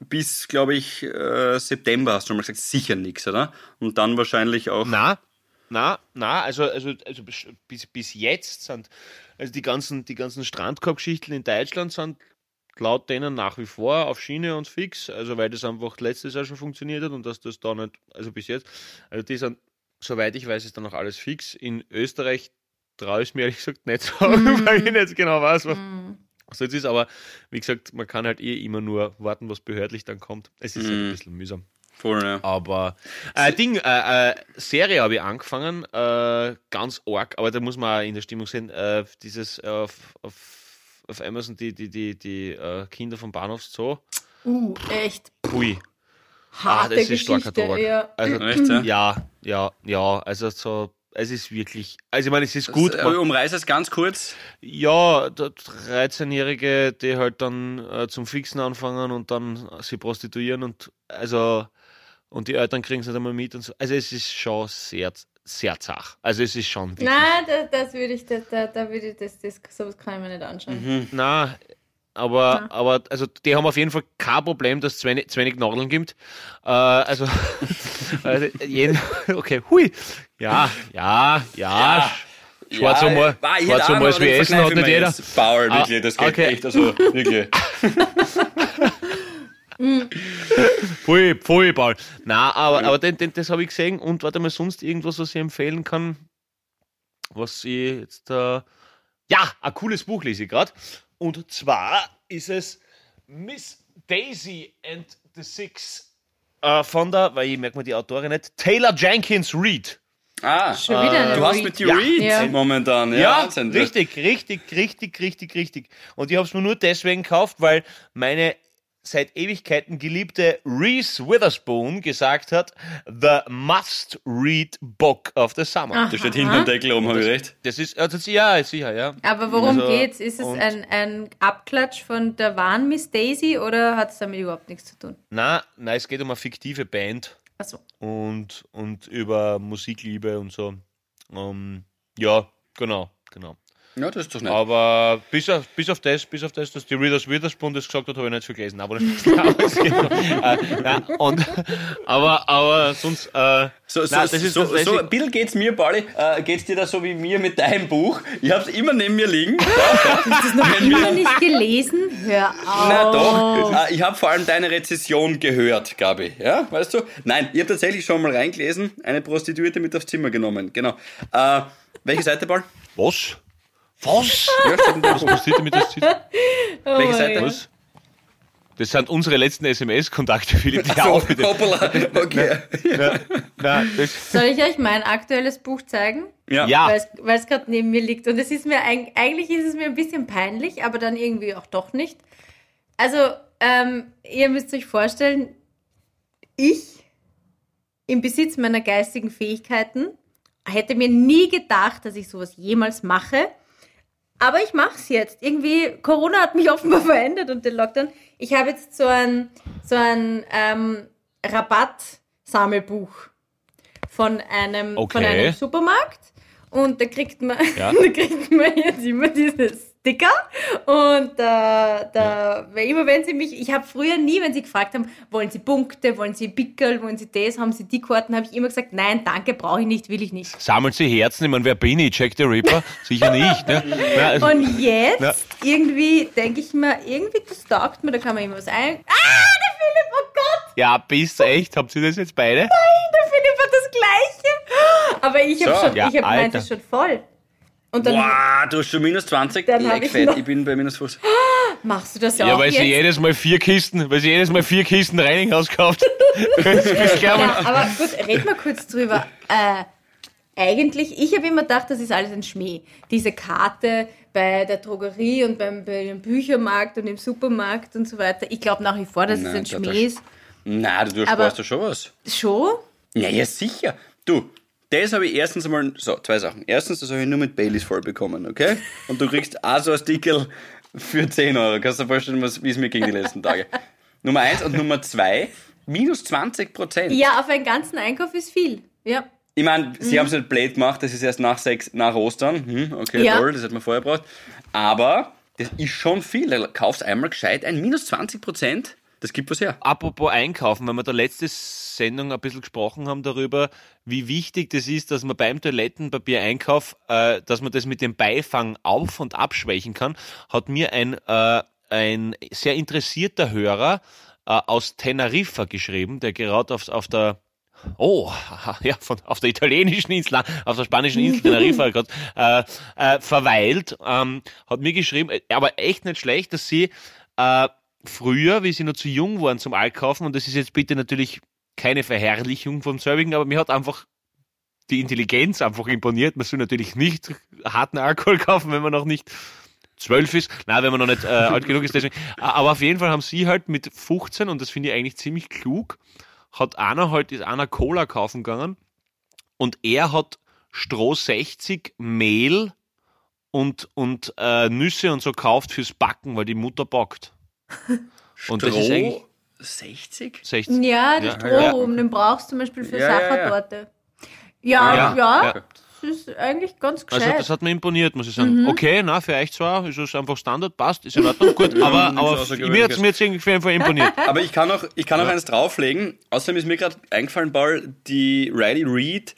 [0.00, 3.52] bis, glaube ich, äh, September, hast du schon mal gesagt, sicher nichts, oder?
[3.78, 4.86] Und dann wahrscheinlich auch.
[4.86, 5.18] Na,
[5.70, 8.88] na, na, also, also, also bis, bis- bis jetzt sind,
[9.38, 12.18] also die ganzen, die ganzen Strandkorbgeschichten in Deutschland sind
[12.78, 16.44] laut denen nach wie vor auf Schiene und fix, also weil das einfach letztes Jahr
[16.44, 18.66] schon funktioniert hat und dass das da nicht, also bis jetzt,
[19.10, 19.58] also die sind,
[20.00, 21.54] soweit ich weiß, ist dann noch alles fix.
[21.54, 22.50] In Österreich
[22.96, 25.78] traue ich mir ehrlich gesagt nicht sagen, weil ich nicht genau weiß, was
[26.52, 27.08] was jetzt ist, aber
[27.50, 30.50] wie gesagt, man kann halt eh immer nur warten, was behördlich dann kommt.
[30.60, 31.64] Es ist halt ein bisschen mühsam.
[31.94, 32.40] Voll, ja.
[32.42, 32.96] Aber
[33.34, 38.00] äh, Ding, äh, äh, Serie habe ich angefangen, äh, ganz arg, aber da muss man
[38.00, 42.18] auch in der Stimmung sehen, äh, dieses äh, auf, auf, auf Amazon, die, die, die,
[42.18, 43.98] die äh, Kinder vom Bahnhofszoo.
[44.44, 45.78] Uh, echt Hui.
[46.50, 47.62] harte Ah, das ist starker Geschichte.
[47.62, 47.78] Tobak.
[47.78, 48.08] Ja.
[48.16, 48.82] Also, Echt, ja?
[48.82, 52.92] ja, ja, ja, also so, es ist wirklich, also ich meine, es ist gut.
[52.92, 54.34] Gut, man- umreiß es ganz kurz.
[54.60, 60.90] Ja, der 13-Jährige, die halt dann äh, zum Fixen anfangen und dann sie prostituieren und
[61.08, 61.66] also
[62.28, 63.72] und die Eltern kriegen es nicht einmal mit und so.
[63.78, 65.12] Also es ist schon sehr,
[65.44, 66.16] sehr zach.
[66.22, 67.08] Also es ist schon wirklich.
[67.10, 70.20] Nein, das, das würde ich, da, da, da würde ich, das, das, sowas kann ich
[70.20, 71.08] mir nicht anschauen.
[71.12, 71.58] Na,
[72.14, 75.40] aber, aber also die haben auf jeden Fall kein Problem, dass es zu wenig, zu
[75.40, 76.14] wenig Nadeln gibt.
[76.64, 77.26] Äh, also,
[78.22, 78.98] also jeden,
[79.34, 79.92] okay, hui.
[80.38, 82.10] Ja, ja, ja.
[82.70, 85.14] Schwarz Humor, war ich Schwarz hätte auch Humor noch, ist wie Essen, hat nicht jeder.
[85.34, 86.46] Paul, Ah, wirklich, das geht okay.
[86.46, 87.48] echt, also, wirklich.
[91.04, 91.96] Voll, voll, Paul.
[92.24, 95.30] Na, aber, aber den, den, das habe ich gesehen und warte mal, sonst irgendwas, was
[95.30, 96.16] ich empfehlen kann,
[97.30, 98.60] was ich jetzt, äh,
[99.32, 100.72] ja, ein cooles Buch lese ich gerade.
[101.18, 102.80] Und zwar ist es
[103.26, 106.14] Miss Daisy and the Six
[106.60, 109.98] äh, von der, weil ich merke mal die Autorin nicht, Taylor Jenkins Reid.
[110.42, 111.94] Ah, Schon wieder eine du hast mit die Ja.
[111.94, 112.46] Read Ja.
[112.46, 113.12] momentan.
[113.12, 115.88] Ja, Ja, richtig, richtig, richtig, richtig, richtig.
[116.16, 118.56] Und ich habe es mir nur deswegen gekauft, weil meine
[119.02, 122.72] seit Ewigkeiten geliebte Reese Witherspoon gesagt hat,
[123.06, 126.08] the must-read book of the summer.
[126.10, 127.56] Das steht hinter dem Deckel oben, habe ich recht.
[127.64, 129.14] Das ist, also, ja, sicher, ja.
[129.22, 130.20] Aber worum Also, geht's?
[130.20, 134.68] Ist es ein, ein Abklatsch von der wahren Miss Daisy oder hat es damit überhaupt
[134.68, 135.16] nichts zu tun?
[135.30, 137.78] Na, na, es geht um eine fiktive Band Achso.
[137.98, 140.74] und, und über Musikliebe und so.
[141.32, 141.84] Ähm,
[142.18, 143.56] ja, genau, genau.
[143.94, 144.50] Ja, das ist doch nett.
[144.52, 148.08] Aber bis auf, bis auf das, bis auf das, dass die Readers Witherspoon das gesagt
[148.08, 148.80] hat, habe ich nicht viel gelesen.
[148.80, 150.10] Aber das aber, es geht noch.
[150.10, 151.44] äh, ja, und,
[152.06, 155.30] aber, aber sonst, äh, So, so, nein, das ist so, das, so ist- ein bisschen
[155.30, 158.20] geht's mir, Pauli, äh, geht's dir da so wie mir mit deinem Buch?
[158.40, 159.56] Ich hab's immer neben mir liegen.
[160.80, 161.98] Immer nicht gelesen?
[162.24, 162.88] Hör auf.
[162.88, 166.32] Na doch, äh, ich habe vor allem deine Rezession gehört, Gabi.
[166.38, 167.02] Ja, weißt du?
[167.24, 170.72] Nein, ich habe tatsächlich schon mal reingelesen, eine Prostituierte mit aufs Zimmer genommen.
[170.72, 170.96] Genau.
[171.32, 171.60] Äh,
[172.04, 172.64] welche Seite, Paul?
[172.96, 173.36] was?
[174.04, 174.48] Was?
[174.64, 176.02] Ja, Was passiert damit das Ziel?
[176.84, 177.42] Oh welche Seite?
[177.42, 177.68] Was?
[178.78, 180.84] Das sind unsere letzten SMS-Kontakte, Philipp.
[180.84, 181.44] Die So, auch wieder.
[181.48, 181.92] hoppala.
[182.14, 182.58] Okay.
[182.96, 183.20] Na,
[183.58, 186.24] na, das, Soll ich euch mein aktuelles Buch zeigen?
[186.48, 186.66] Ja.
[186.66, 186.88] ja,
[187.20, 188.26] Weil es gerade neben mir liegt.
[188.26, 191.54] Und es ist mir eig- eigentlich ist es mir ein bisschen peinlich, aber dann irgendwie
[191.54, 192.18] auch doch nicht.
[192.96, 193.18] Also,
[193.60, 195.54] ähm, ihr müsst euch vorstellen,
[196.56, 197.04] ich
[198.06, 200.08] im Besitz meiner geistigen Fähigkeiten
[200.66, 203.48] hätte mir nie gedacht, dass ich sowas jemals mache.
[204.42, 205.38] Aber ich mache es jetzt.
[205.40, 208.08] Irgendwie, Corona hat mich offenbar verändert und den Lockdown.
[208.38, 209.50] Ich habe jetzt so ein,
[209.84, 211.06] so ein ähm,
[211.46, 213.10] Rabatt-Sammelbuch
[214.08, 215.24] von einem, von Okay.
[215.26, 216.18] einem Supermarkt.
[216.70, 217.92] Und da kriegt man, Ja.
[218.02, 219.70] da kriegt man jetzt immer diese
[220.04, 220.32] Sticker.
[220.86, 225.08] Und da, da, immer wenn sie mich, ich habe früher nie, wenn sie gefragt haben,
[225.30, 228.56] wollen sie Punkte, wollen sie Pickel, wollen sie das, haben sie die Karten, habe ich
[228.56, 230.60] immer gesagt, nein, danke, brauche ich nicht, will ich nicht.
[230.60, 231.44] sammeln Sie Herzen.
[231.44, 232.18] Ich meine, wer bin ich?
[232.18, 232.82] Jack the Ripper?
[233.04, 233.68] Sicher nicht.
[233.68, 233.84] Ne?
[234.16, 235.34] Na, also, Und jetzt Ja.
[235.62, 238.74] irgendwie denke ich mir, irgendwie das taugt mir, da kann man immer was ein.
[239.06, 241.76] Ah, der Philipp, oh Gott, ja, bist du echt?
[241.76, 242.62] Habt ihr das jetzt beide?
[242.62, 242.68] der
[243.30, 245.20] Philipp hat das Gleiche.
[245.20, 245.86] Aber ich habe So.
[245.86, 246.58] schon, Ja, ich Alter.
[246.58, 247.22] ist schon voll.
[247.94, 249.66] Und dann Wow, du hast schon minus 20.
[249.66, 250.26] Dann Leck ich fett.
[250.26, 251.20] noch- Ich bin bei minus 50.
[251.82, 252.86] machst du das Ja, auch weil sie jetzt?
[252.86, 256.02] jedes Mal vier Kisten, weil sie jedes Mal vier Kisten Reinighaus kauft.
[257.20, 259.26] Ja, aber gut, red mal kurz drüber.
[259.48, 259.84] Äh,
[260.56, 262.80] eigentlich, ich habe immer gedacht, das ist alles ein Schmäh.
[263.10, 268.16] Diese Karte bei der Drogerie und beim, bei dem Büchermarkt und im Supermarkt und so
[268.16, 268.46] weiter.
[268.50, 270.22] Ich glaube nach wie vor, dass es Nein, ein das- Schmäh ist.
[270.64, 272.10] Nein, du sparst da schon was.
[272.26, 272.70] Schon?
[273.14, 273.94] Ja, ja, sicher.
[274.24, 274.48] Du,
[275.00, 276.64] das habe ich erstens einmal, so, zwei Sachen.
[276.66, 278.76] Erstens, das habe ich nur mit Baileys voll bekommen, okay?
[279.08, 280.46] Und du kriegst auch so ein Stickel
[280.94, 281.80] für 10 Euro.
[281.80, 283.66] Kannst du dir vorstellen, was- wie es mir ging die letzten Tage.
[284.22, 285.48] Nummer eins und Nummer zwei,
[285.86, 287.12] minus 20 Prozent.
[287.12, 288.82] Ja, auf einen ganzen Einkauf ist viel.
[289.04, 289.24] Ja.
[289.54, 292.64] Ich meine, sie haben es nicht blöd gemacht, das ist erst nach, sechs, nach Ostern.
[292.64, 293.36] Hm, okay, Ja.
[293.36, 294.22] toll, das hätte man vorher gebraucht.
[294.72, 296.48] Aber das ist schon viel.
[296.48, 299.76] Da kaufst einmal gescheit ein, minus 20 Prozent, das gibt was her.
[299.80, 303.70] Apropos Einkaufen, wenn wir der letzte Sendung ein bisschen gesprochen haben darüber,
[304.04, 308.76] wie wichtig das ist, dass man beim Toilettenpapier-Einkauf, äh, dass man das mit dem Beifang
[308.82, 310.16] auf- und abschwächen kann,
[310.48, 314.00] hat mir ein, äh, ein sehr interessierter Hörer
[314.44, 317.40] äh, aus Teneriffa geschrieben, der gerade auf, auf der
[317.98, 318.32] Oh,
[318.80, 322.64] ja, von, auf der italienischen Insel, auf der spanischen Insel Teneriffa gerade äh,
[322.96, 326.90] äh, verweilt, ähm, hat mir geschrieben, äh, aber echt nicht schlecht, dass sie
[327.36, 327.68] äh,
[328.04, 331.40] früher, wie sie noch zu jung waren zum Altkaufen, und das ist jetzt bitte natürlich
[331.76, 334.06] keine Verherrlichung vom selbigen, aber mir hat einfach
[334.90, 336.36] die Intelligenz einfach imponiert.
[336.36, 337.34] Man soll natürlich nicht
[337.64, 339.30] harten Alkohol kaufen, wenn man noch nicht
[339.96, 340.50] zwölf ist.
[340.66, 341.94] Nein, wenn man noch nicht äh, alt genug ist.
[341.94, 342.14] Deswegen.
[342.38, 345.48] Aber auf jeden Fall haben sie halt mit 15, und das finde ich eigentlich ziemlich
[345.48, 345.98] klug,
[346.52, 348.76] hat einer halt, ist einer Cola kaufen gegangen
[349.56, 350.38] und er hat
[350.70, 352.72] Stroh 60 Mehl
[353.50, 357.32] und, und äh, Nüsse und so kauft fürs Backen, weil die Mutter backt.
[358.48, 359.26] Und das ist eigentlich Stroh
[359.60, 360.40] 60?
[360.42, 360.84] 60.
[360.84, 361.34] Ja, der Ja.
[361.38, 363.28] Strohrum, den brauchst du zum Beispiel für Ja, ja, ja.
[363.30, 363.90] Sachertorte.
[364.60, 365.52] Ja, ja, Ja, ja.
[366.02, 367.22] das ist eigentlich ganz gescheit.
[367.22, 368.66] Also das hat mir imponiert, muss ich sagen.
[368.66, 372.08] Okay, na, für euch zwar, ist es einfach Standard, passt, ist in Ordnung, gut, aber,
[372.16, 374.12] aber mir hat es mir jetzt irgendwie auf jeden Fall imponiert.
[374.26, 376.18] Aber ich kann auch, ich kann auch eins drauflegen.
[376.30, 379.36] Außerdem ist mir gerade eingefallen, Paul, die Riley Reid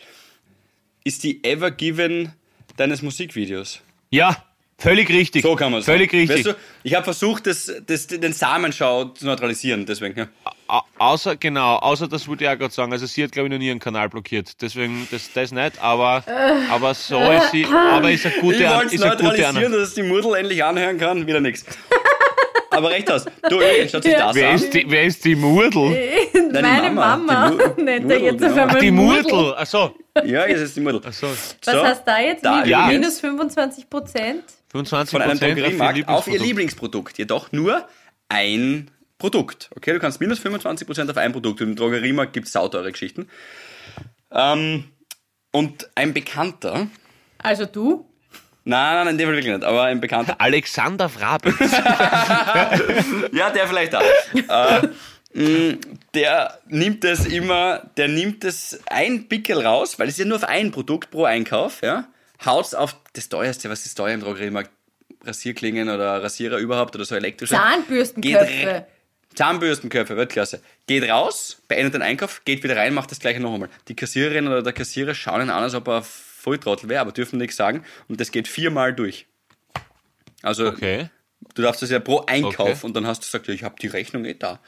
[1.04, 2.32] ist die Ever Given
[2.76, 3.80] deines Musikvideos.
[4.10, 4.36] Ja,
[4.84, 5.42] völlig richtig.
[5.42, 6.46] So kann man es Völlig richtig.
[6.46, 10.16] Weißt du, ich habe versucht, das, das, den Samenschau zu neutralisieren, deswegen.
[10.18, 10.26] Ja.
[10.68, 12.92] Au- außer, genau, außer das wollte ich auch gerade sagen.
[12.92, 14.60] Also sie hat, glaube ich, noch nie einen Kanal blockiert.
[14.62, 16.22] Deswegen, das, das nicht, aber,
[16.70, 19.72] aber so ist sie, aber ist eine gute, Ich wollte es ist eine gute neutralisieren,
[19.72, 21.26] dass die Muddel endlich anhören kann.
[21.26, 21.64] Wieder nichts.
[22.70, 23.28] Aber recht hast.
[23.48, 24.54] Du, Jürgen, schaut sich das Wer an.
[24.56, 25.96] ist die, wer ist die Murdel?
[26.50, 28.62] Deine Meine Mama, Mama, die Mu- nennt er Murdel, jetzt auf ja.
[28.62, 29.32] einmal Ach, die Murdel.
[29.32, 29.54] Murdel.
[29.54, 29.96] Achso.
[30.24, 31.00] Ja, jetzt ist die Muddel.
[31.06, 31.28] Achso.
[31.28, 32.44] Was So, hast du da jetzt?
[32.44, 32.86] ja.
[32.88, 34.42] Minus 25 Prozent?
[34.74, 37.16] 25 von einem Prozent Drogeriemarkt auf ihr Lieblingsprodukt.
[37.18, 37.86] Jedoch nur
[38.28, 39.70] ein Produkt.
[39.76, 41.60] Okay, du kannst minus 25% auf ein Produkt.
[41.60, 43.28] Und im Drogeriemarkt gibt es sauteure Geschichten.
[44.32, 44.84] Ähm,
[45.52, 46.88] und ein Bekannter,
[47.38, 48.10] Also du?
[48.64, 51.54] nein, nein, in dem Fall wirklich nicht, aber ein Bekannter, Alexander Frabel.
[53.32, 54.02] ja, der vielleicht auch,
[54.34, 54.88] äh,
[55.34, 55.76] mh,
[56.14, 60.38] der nimmt das immer, der nimmt das ein Pickel raus, weil es ist ja nur
[60.38, 62.08] auf ein Produkt pro Einkauf, ja,
[62.46, 64.70] haut's auf das teuerste, was ist teuer im Drogeriemarkt,
[65.24, 67.54] Rasierklingen oder Rasierer überhaupt oder so elektrische.
[67.54, 68.86] Zahnbürstenköpfe.
[69.34, 70.60] Zahnbürstenköpfe, Weltklasse.
[70.86, 73.68] Geht raus, beendet den Einkauf, geht wieder rein, macht das gleiche noch einmal.
[73.88, 77.38] Die Kassiererin oder der Kassierer schauen ihn an, als ob er Volltrottel wäre, aber dürfen
[77.38, 77.84] nichts sagen.
[78.08, 79.26] Und das geht viermal durch.
[80.42, 81.08] Also, Okay.
[81.54, 82.86] du darfst das ja pro Einkauf Okay.
[82.86, 84.60] und dann hast du gesagt, ja, ich habe die Rechnung eh da.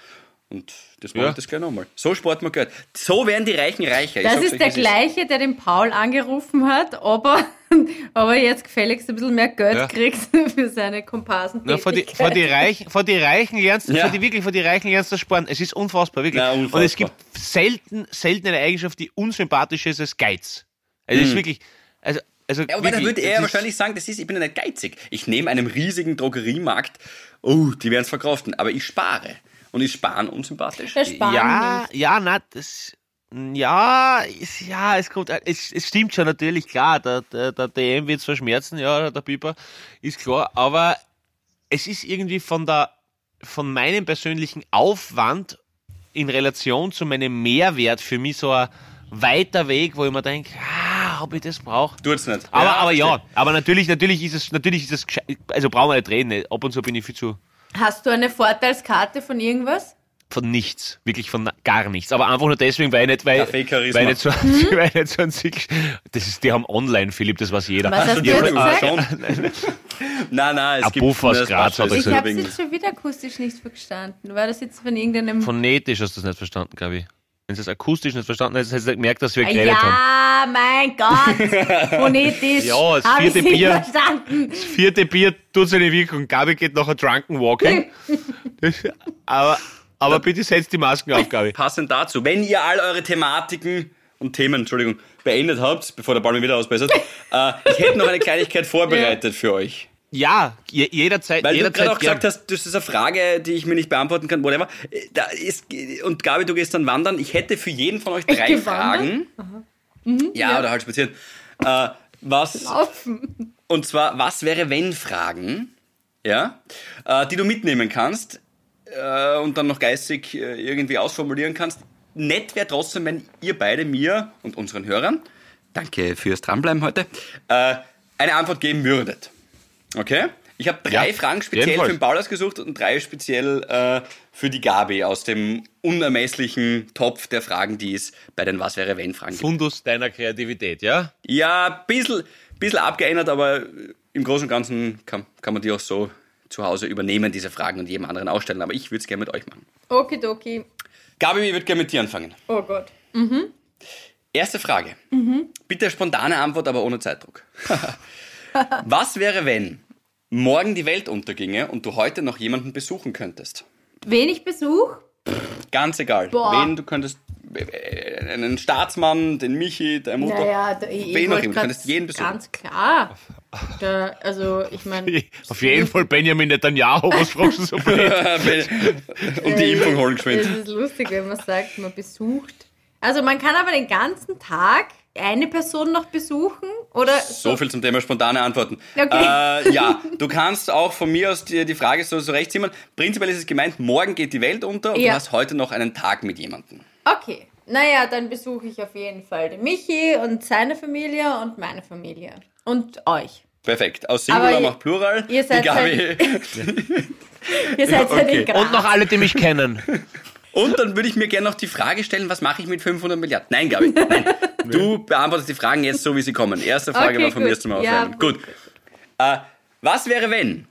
[0.48, 1.30] Und das mache Ja.
[1.30, 1.86] ich das gleich nochmal.
[1.96, 2.70] So spart man Geld.
[2.96, 4.20] So werden die Reichen reicher.
[4.20, 7.46] Ich Das ist der gleiche, der den Paul angerufen hat, ob er,
[8.14, 9.86] Aber jetzt gefälligst ein bisschen mehr Geld Ja.
[9.86, 10.16] kriegt
[10.54, 11.62] für seine Komparsen.
[11.78, 14.02] Vor, die, vor, die Reichen, vor die Reichen lernst Ja.
[14.02, 15.46] vor die, wirklich vor die Reichen lernst du sparen.
[15.48, 16.42] Es ist unfassbar, wirklich.
[16.42, 17.10] Na, Und es unfassbar.
[17.10, 20.64] gibt selten, selten eine Eigenschaft, die unsympathischer ist als Geiz.
[21.06, 21.60] Also es ist wirklich,
[22.00, 22.68] also, also Mhm.
[22.70, 24.96] Ja, aber da würde er wahrscheinlich sagen, das ist, ich bin ja nicht geizig.
[25.10, 26.98] Ich nehme einem riesigen Drogeriemarkt,
[27.42, 29.36] oh, die werden es verkraften, aber ich spare.
[29.72, 30.94] Und ist Sparen unsympathisch?
[30.94, 31.94] Ja, nicht.
[31.94, 32.95] ja, na, das,
[33.34, 38.06] ja, ist, ja, es kommt, es, es stimmt schon natürlich, klar, der, der, der DM
[38.06, 39.54] wird zwar schmerzen, ja, der Piper,
[40.00, 40.96] ist klar, aber
[41.68, 42.90] es ist irgendwie von der,
[43.42, 45.58] von meinem persönlichen Aufwand
[46.12, 48.68] in Relation zu meinem Mehrwert für mich so ein
[49.10, 51.96] weiter Weg, wo ich mir denke, ah, ob ich das brauche.
[52.02, 52.48] Tut's nicht.
[52.52, 55.96] Aber, aber ja, aber natürlich, natürlich ist es, natürlich ist es, gescheit- also brauchen wir
[55.96, 56.50] nicht reden, nicht.
[56.50, 57.36] ab und zu bin ich viel zu,
[57.78, 59.96] Hast du eine Vorteilskarte von irgendwas?
[60.36, 62.12] Von nichts, wirklich von gar nichts.
[62.12, 65.08] Aber einfach nur deswegen, weil ich nicht, weil, weil ich nicht so, weil ich nicht
[65.08, 65.66] so ein Sick,
[66.12, 67.90] das ist, die haben online, Philipp, das weiß jeder.
[67.90, 68.80] Was hast du jetzt gesagt?
[68.80, 68.96] Schon.
[70.30, 72.56] nein, nein, es Ein gibt Buff aus das Graz hat das Ich habe wegen- jetzt
[72.56, 74.34] schon wieder akustisch nicht verstanden.
[74.34, 75.40] War das jetzt von irgendeinem...
[75.42, 77.06] Phonetisch hast du das nicht verstanden, glaube ich.
[77.48, 79.88] Wenn du es akustisch nicht verstanden hast, hättest du gemerkt, dass wir geredet haben.
[79.88, 81.88] ja, mein Gott.
[81.90, 82.64] Phonetisch.
[82.64, 83.70] Ja, das vierte Bier.
[83.84, 84.50] verstanden.
[84.52, 86.26] Vierte Bier tut seine Wirkung.
[86.26, 87.86] Gabi geht nachher drunken walking.
[88.60, 88.74] Das-
[89.26, 89.58] aber,
[89.98, 91.52] aber bitte setzt die Masken auf, Gabi.
[91.54, 96.32] Passend dazu, wenn ihr all eure Thematiken und Themen, Entschuldigung, beendet habt, bevor der Ball
[96.32, 96.90] mir wieder ausbessert,
[97.32, 99.88] äh, ich hätte noch eine Kleinigkeit vorbereitet für euch.
[100.10, 102.18] Ja, je, jederzeit, Weil du jederzeit gerade auch gern.
[102.18, 104.68] gesagt hast, das ist eine Frage, die ich mir nicht beantworten kann, whatever.
[104.90, 105.66] Äh, Da ist,
[106.04, 107.18] und Gabi, du gehst dann wandern.
[107.18, 109.26] Ich hätte für jeden von euch drei Fragen.
[110.34, 111.10] ja, oder halt spazieren.
[111.64, 111.88] Äh,
[112.20, 113.54] was, Laufen.
[113.66, 115.74] und zwar, was wäre wenn Fragen,
[116.24, 116.60] ja,
[117.04, 118.40] äh, die du mitnehmen kannst
[118.86, 121.80] äh, und dann noch geistig äh, irgendwie ausformulieren kannst.
[122.14, 125.20] Nett wäre trotzdem, wenn ihr beide mir und unseren Hörern,
[125.74, 127.06] danke fürs Dranbleiben heute,
[127.48, 127.76] äh,
[128.18, 129.30] eine Antwort geben würdet.
[129.96, 130.26] Okay?
[130.58, 134.00] Ich habe drei Ja, Fragen speziell für den Paul ausgesucht und drei speziell äh,
[134.32, 138.96] für die Gabi aus dem unermesslichen Topf der Fragen, die es bei den Was wäre
[138.96, 139.42] wenn Fragen gibt.
[139.42, 141.12] Fundus deiner Kreativität, ja?
[141.26, 142.22] Ja, ein bisschen,
[142.58, 143.64] bisschen abgeändert, aber
[144.14, 146.10] im Großen und Ganzen kann, kann man die auch so
[146.48, 148.62] zu Hause übernehmen, diese Fragen und jedem anderen ausstellen.
[148.62, 149.66] Aber ich würde es gerne mit euch machen.
[149.88, 150.64] Okidoki.
[151.18, 152.34] Gabi, ich würde gerne mit dir anfangen.
[152.48, 152.86] Oh Gott.
[154.32, 154.96] Erste Frage.
[155.68, 157.42] Bitte spontane Antwort, aber ohne Zeitdruck.
[158.84, 159.80] Was wäre, wenn
[160.30, 163.64] morgen die Welt unterginge und du heute noch jemanden besuchen könntest?
[164.06, 164.96] Wenig Besuch?
[165.72, 166.28] Ganz egal.
[166.28, 166.52] Boah.
[166.52, 167.18] Wen du könntest,
[167.54, 170.38] äh, einen Staatsmann, den Michi, deine Mutter.
[170.38, 172.24] Naja, da, ich, Wen ich noch wollte immer, grad könntest jeden besuchen.
[172.24, 173.18] Ganz klar.
[173.80, 175.22] Da, also, ich meine...
[175.48, 178.12] Auf jeden Fall Benjamin Netanyahu, was fragst du so blöd?
[179.44, 180.56] und die Impfung holen Es geschwind.
[180.58, 182.66] ist lustig, wenn man sagt, man besucht.
[183.00, 184.86] Also man kann aber den ganzen Tag
[185.18, 188.78] eine Person noch besuchen oder So viel zum Thema spontane Antworten.
[188.94, 189.08] Okay.
[189.10, 192.68] Äh, ja, du kannst auch von mir aus dir die Frage so, so recht ziehen.
[192.96, 195.10] Prinzipiell ist es gemeint, morgen geht die Welt unter und Ja.
[195.12, 196.80] du hast heute noch einen Tag mit jemandem.
[197.04, 197.46] Okay.
[197.68, 202.34] Naja, dann besuche ich auf jeden Fall den Michi und seine Familie und meine Familie.
[202.64, 203.42] Und euch.
[203.66, 204.08] Perfekt.
[204.08, 205.24] Aus Singular macht Plural.
[205.28, 206.16] ihr seid die Gabi.
[207.78, 208.38] Ihr seid ja okay.
[208.40, 208.60] in Graz.
[208.60, 209.82] Und noch alle, die mich kennen.
[210.52, 213.18] Und dann würde ich mir gerne noch die Frage stellen, was mache ich mit 500
[213.18, 213.46] Milliarden?
[213.50, 213.90] Nein, Gabi.
[213.90, 214.24] Nein.
[214.64, 216.62] Du beantwortest die Fragen jetzt so, wie sie kommen.
[216.62, 218.18] Erste Frage Okay, war von mir zum Ja, Aufwärmen.
[218.18, 218.40] gut.
[219.18, 219.36] Äh,
[219.82, 220.66] was wäre, wenn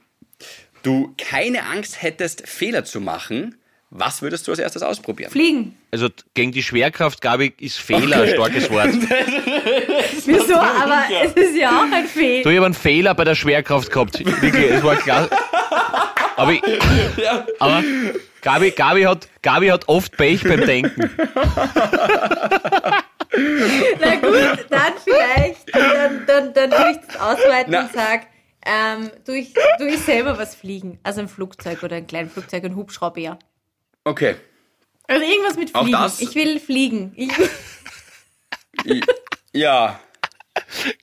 [0.82, 3.56] du keine Angst hättest, Fehler zu machen?
[3.92, 5.32] Was würdest du als erstes ausprobieren?
[5.32, 5.78] Fliegen.
[5.92, 8.90] Also gegen die Schwerkraft, Gabi, ist Fehler ein starkes Wort.
[10.26, 10.56] Wieso?
[10.56, 12.50] Aber es ist ja auch ein Du, Fehler.
[12.52, 14.20] ich habe einen Fehler bei der Schwerkraft gehabt.
[14.42, 15.30] Wirklich, es war klar.
[16.36, 16.62] Aber, ich,
[17.60, 17.84] aber
[18.42, 21.10] Gabi, Gabi, hat, Gabi hat oft Pech beim Denken.
[24.02, 25.74] Na gut, dann vielleicht.
[25.74, 27.82] Dann, dann, dann würde ich das ausweiten Na.
[27.82, 28.24] und sage,
[28.66, 31.00] ähm, tu, ich, tu ich selber was fliegen.
[31.04, 33.38] Also ein Flugzeug oder ein kleines Flugzeug, ein Hubschrauber.
[34.06, 34.36] Okay.
[35.08, 35.98] Also irgendwas mit Auch Fliegen.
[36.00, 36.22] das?
[36.22, 37.12] Ich will fliegen.
[37.16, 37.32] Ich,
[39.54, 40.00] Ja,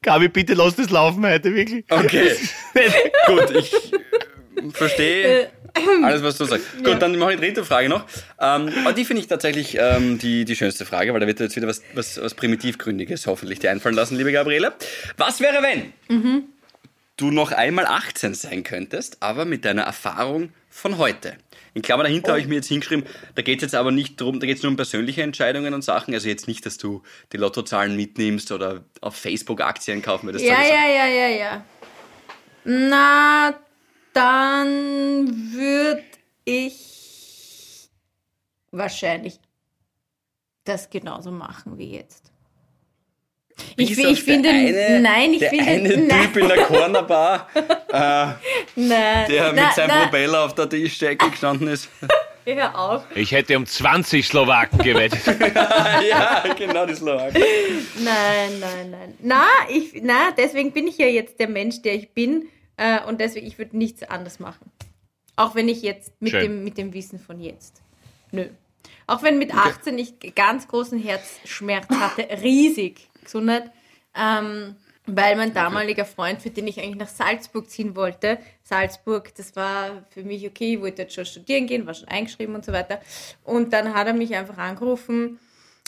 [0.02, 1.84] Gabi, bitte lass das laufen heute, wirklich.
[1.90, 2.34] okay.
[3.26, 5.50] Gut, ich äh, verstehe
[6.02, 6.66] alles, was du sagst.
[6.84, 8.04] Gut, dann mache ich die dritte Frage noch.
[8.40, 11.44] Ähm, aber die finde ich tatsächlich ähm, die, die schönste Frage, weil da wird dir
[11.44, 14.74] jetzt wieder was, was, was Primitivgründiges hoffentlich dir einfallen lassen, liebe Gabriele.
[15.16, 15.92] Was wäre, wenn
[17.16, 21.36] du noch einmal 18 sein könntest, aber mit deiner Erfahrung von heute?
[21.74, 24.40] In Klammer dahinter habe ich mir jetzt hingeschrieben, da geht es jetzt aber nicht darum,
[24.40, 26.12] da geht es nur um persönliche Entscheidungen und Sachen.
[26.12, 30.44] Also jetzt nicht, dass du die Lottozahlen mitnimmst oder auf Facebook Aktien kaufen würdest.
[30.44, 31.64] ja, ja, ja, ja, ja.
[32.64, 33.54] Na,
[34.12, 36.04] dann würde
[36.44, 37.88] ich
[38.70, 39.40] wahrscheinlich
[40.64, 42.31] das genauso machen wie jetzt.
[43.76, 46.22] Ich ich finde- der eine, nein, ich der finde- eine nein.
[46.22, 48.26] Typ in der Cornerbar, äh,
[48.76, 51.88] Nein, der mit na, seinem na, Propeller auf der Tischdecke gestanden ist.
[52.44, 53.04] Hör auf.
[53.14, 55.20] Ich hätte um 20 Slowaken gewettet.
[56.10, 57.40] ja, genau, die Slowaken.
[58.02, 59.14] Nein, nein, nein.
[59.20, 62.48] Na, ich, na, deswegen bin ich ja jetzt der Mensch, der ich bin.
[62.76, 64.72] Äh, und deswegen, ich würde nichts anders machen.
[65.36, 66.42] Auch wenn ich jetzt mit Schön.
[66.42, 67.80] dem, mit dem Wissen von jetzt.
[68.32, 68.46] Nö.
[69.06, 73.08] Auch wenn mit 18 ich ganz großen Herzschmerz hatte, riesig.
[73.24, 73.70] Gesundheit.
[74.14, 79.56] Ähm, weil mein damaliger Freund, für den ich eigentlich nach Salzburg ziehen wollte, Salzburg, das
[79.56, 82.72] war für mich okay, ich wollte jetzt schon studieren gehen, war schon eingeschrieben und so
[82.72, 83.00] weiter.
[83.42, 85.40] Und dann hat er mich einfach angerufen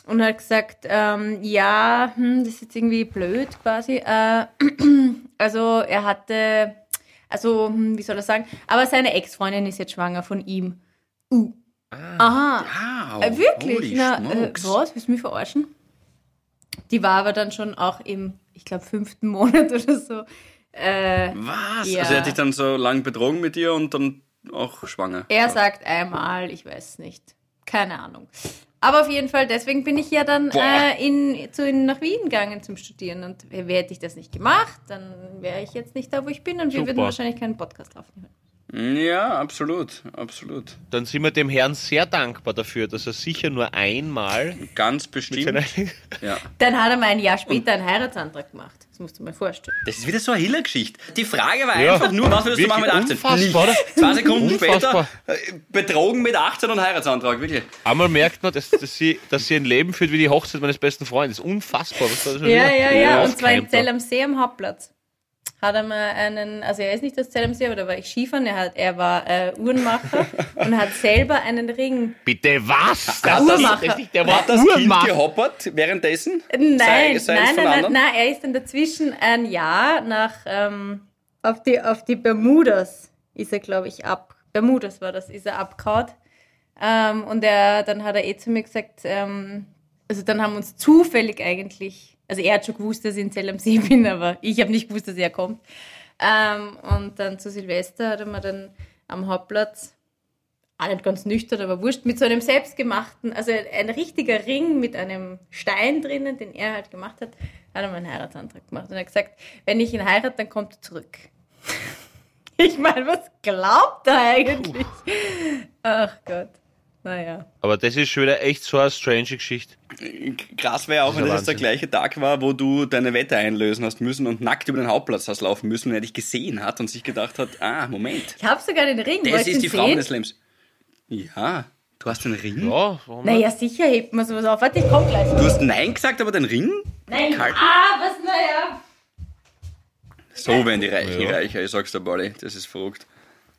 [0.07, 3.99] und hat gesagt, ähm, ja, hm, das ist jetzt irgendwie blöd quasi.
[4.05, 4.47] Äh,
[5.39, 6.75] also er hatte,
[7.29, 10.81] also hm, wie soll er sagen, aber seine Ex-Freundin ist jetzt schwanger von ihm.
[11.31, 11.53] Uh.
[12.19, 12.65] Aha.
[13.15, 13.77] Wow, Äh, wirklich?
[13.77, 14.93] holy Na, äh, was?
[14.95, 15.69] Willst du mich verarschen?
[16.91, 20.23] Die war aber dann schon auch im, ich glaube, fünften Monat oder so.
[20.73, 21.91] Äh, Was?
[21.91, 22.01] Ja.
[22.03, 24.23] Also er hat dich dann so lang betrogen mit dir und dann
[24.53, 25.25] auch schwanger.
[25.29, 27.35] er sagt einmal, ich weiß es nicht.
[27.65, 28.29] Keine Ahnung.
[28.81, 32.25] Aber auf jeden Fall, deswegen bin ich ja dann äh, in, zu, in, nach Wien
[32.25, 33.25] gegangen zum Studieren.
[33.25, 36.43] Und wer- hätte ich das nicht gemacht, dann wäre ich jetzt nicht da, wo ich
[36.45, 36.89] bin und wir Super.
[36.89, 38.29] würden wahrscheinlich keinen Podcast aufnehmen.
[38.77, 40.73] Ja, absolut, absolut.
[40.91, 45.45] Dann sind wir dem Herrn sehr dankbar dafür, dass er sicher nur einmal Ganz bestimmt.
[45.45, 45.63] seiner
[46.21, 46.39] Ja.
[46.59, 48.75] Dann hat er mir ein Jahr später einen Heiratsantrag gemacht.
[48.91, 49.77] Das musst du mir vorstellen.
[49.87, 50.99] Das ist wieder so eine Hiller-Geschichte.
[51.17, 51.95] Die Frage war Ja.
[51.95, 53.11] einfach nur, was würdest du machen mit 18?
[53.17, 53.75] Unfassbar, oder?
[53.97, 55.09] Zwei Sekunden Unfassbar.
[55.25, 55.39] später
[55.71, 57.63] betrogen mit 18 und Heiratsantrag, wirklich.
[57.85, 60.79] Einmal merkt man, dass, dass, sie, dass sie ein Leben führt wie die Hochzeit meines
[60.79, 61.39] besten Freundes.
[61.41, 62.09] Unfassbar.
[62.09, 63.25] Ja, wieder ja, ja.
[63.25, 64.94] Und zwar in Zell am See am Hauptplatz.
[65.65, 67.97] Hat er mal einen, also er ist nicht aus Zell am See, aber da war
[67.97, 68.47] ich Skifahren.
[68.47, 72.15] Er, hat, er war äh, Uhrenmacher und hat selber einen Ring.
[72.25, 73.09] Bitte was?
[73.09, 73.83] Ist Uhrmacher.
[73.83, 75.07] richtig, Der war das Kind Uhrmacher.
[75.09, 76.43] gehoppert währenddessen?
[76.53, 81.01] Nein, Sei- sei nein, nein, nein, nein, er ist dann dazwischen ein Jahr nach ähm,
[81.43, 84.35] auf, die, auf die Bermudas ist er, glaube ich, ab.
[84.53, 86.07] Bermudas war das, ist er abgehauen.
[86.81, 89.67] Ähm, und er, dann hat er eh zu mir gesagt, ähm,
[90.09, 93.33] also dann haben wir uns zufällig eigentlich, also er hat schon gewusst, dass ich in
[93.33, 95.61] Zell am See bin, aber ich habe nicht gewusst, dass er kommt.
[96.19, 98.71] Ähm, und dann zu Silvester hat er mir dann
[99.09, 99.95] am Hauptplatz
[100.79, 104.97] auch nicht ganz nüchtern, aber wurscht, mit so einem selbstgemachten, also ein richtiger Ring mit
[104.97, 107.31] einem Stein drinnen, den er halt gemacht hat,
[107.75, 108.87] hat er mir einen Heiratsantrag gemacht.
[108.89, 111.19] Und er hat gesagt, wenn ich ihn heirate, dann kommt er zurück.
[112.57, 114.87] ich meine, was glaubt er eigentlich?
[115.83, 116.51] Ach Gott.
[117.05, 117.45] Naja.
[117.61, 119.75] Aber das ist schon wieder echt so eine strange Geschichte.
[120.57, 124.01] Krass wäre auch, wenn das der gleiche Tag war, wo du deine Wette einlösen hast
[124.01, 126.89] müssen und nackt über den Hauptplatz hast laufen müssen und er dich gesehen hat und
[126.89, 129.21] sich gedacht hat, ah, Moment, Ich habe sogar den Ring.
[129.23, 130.41] das ist die Frau meines Lebens.
[131.09, 131.67] Ja,
[131.99, 132.71] du hast den Ring?
[132.71, 134.63] Ja, warum Naja, sicher hebt man sowas auf.
[134.63, 135.29] Warte, ich komm gleich.
[135.31, 136.73] Du hast Nein gesagt, aber den Ring?
[137.07, 137.55] Nein, Kalt.
[137.55, 138.81] ah, was, naja.
[140.33, 141.31] So werden die Reichen Ja.
[141.31, 142.33] reicher, ich sag's dir, Buddy.
[142.41, 143.07] Das ist verrückt.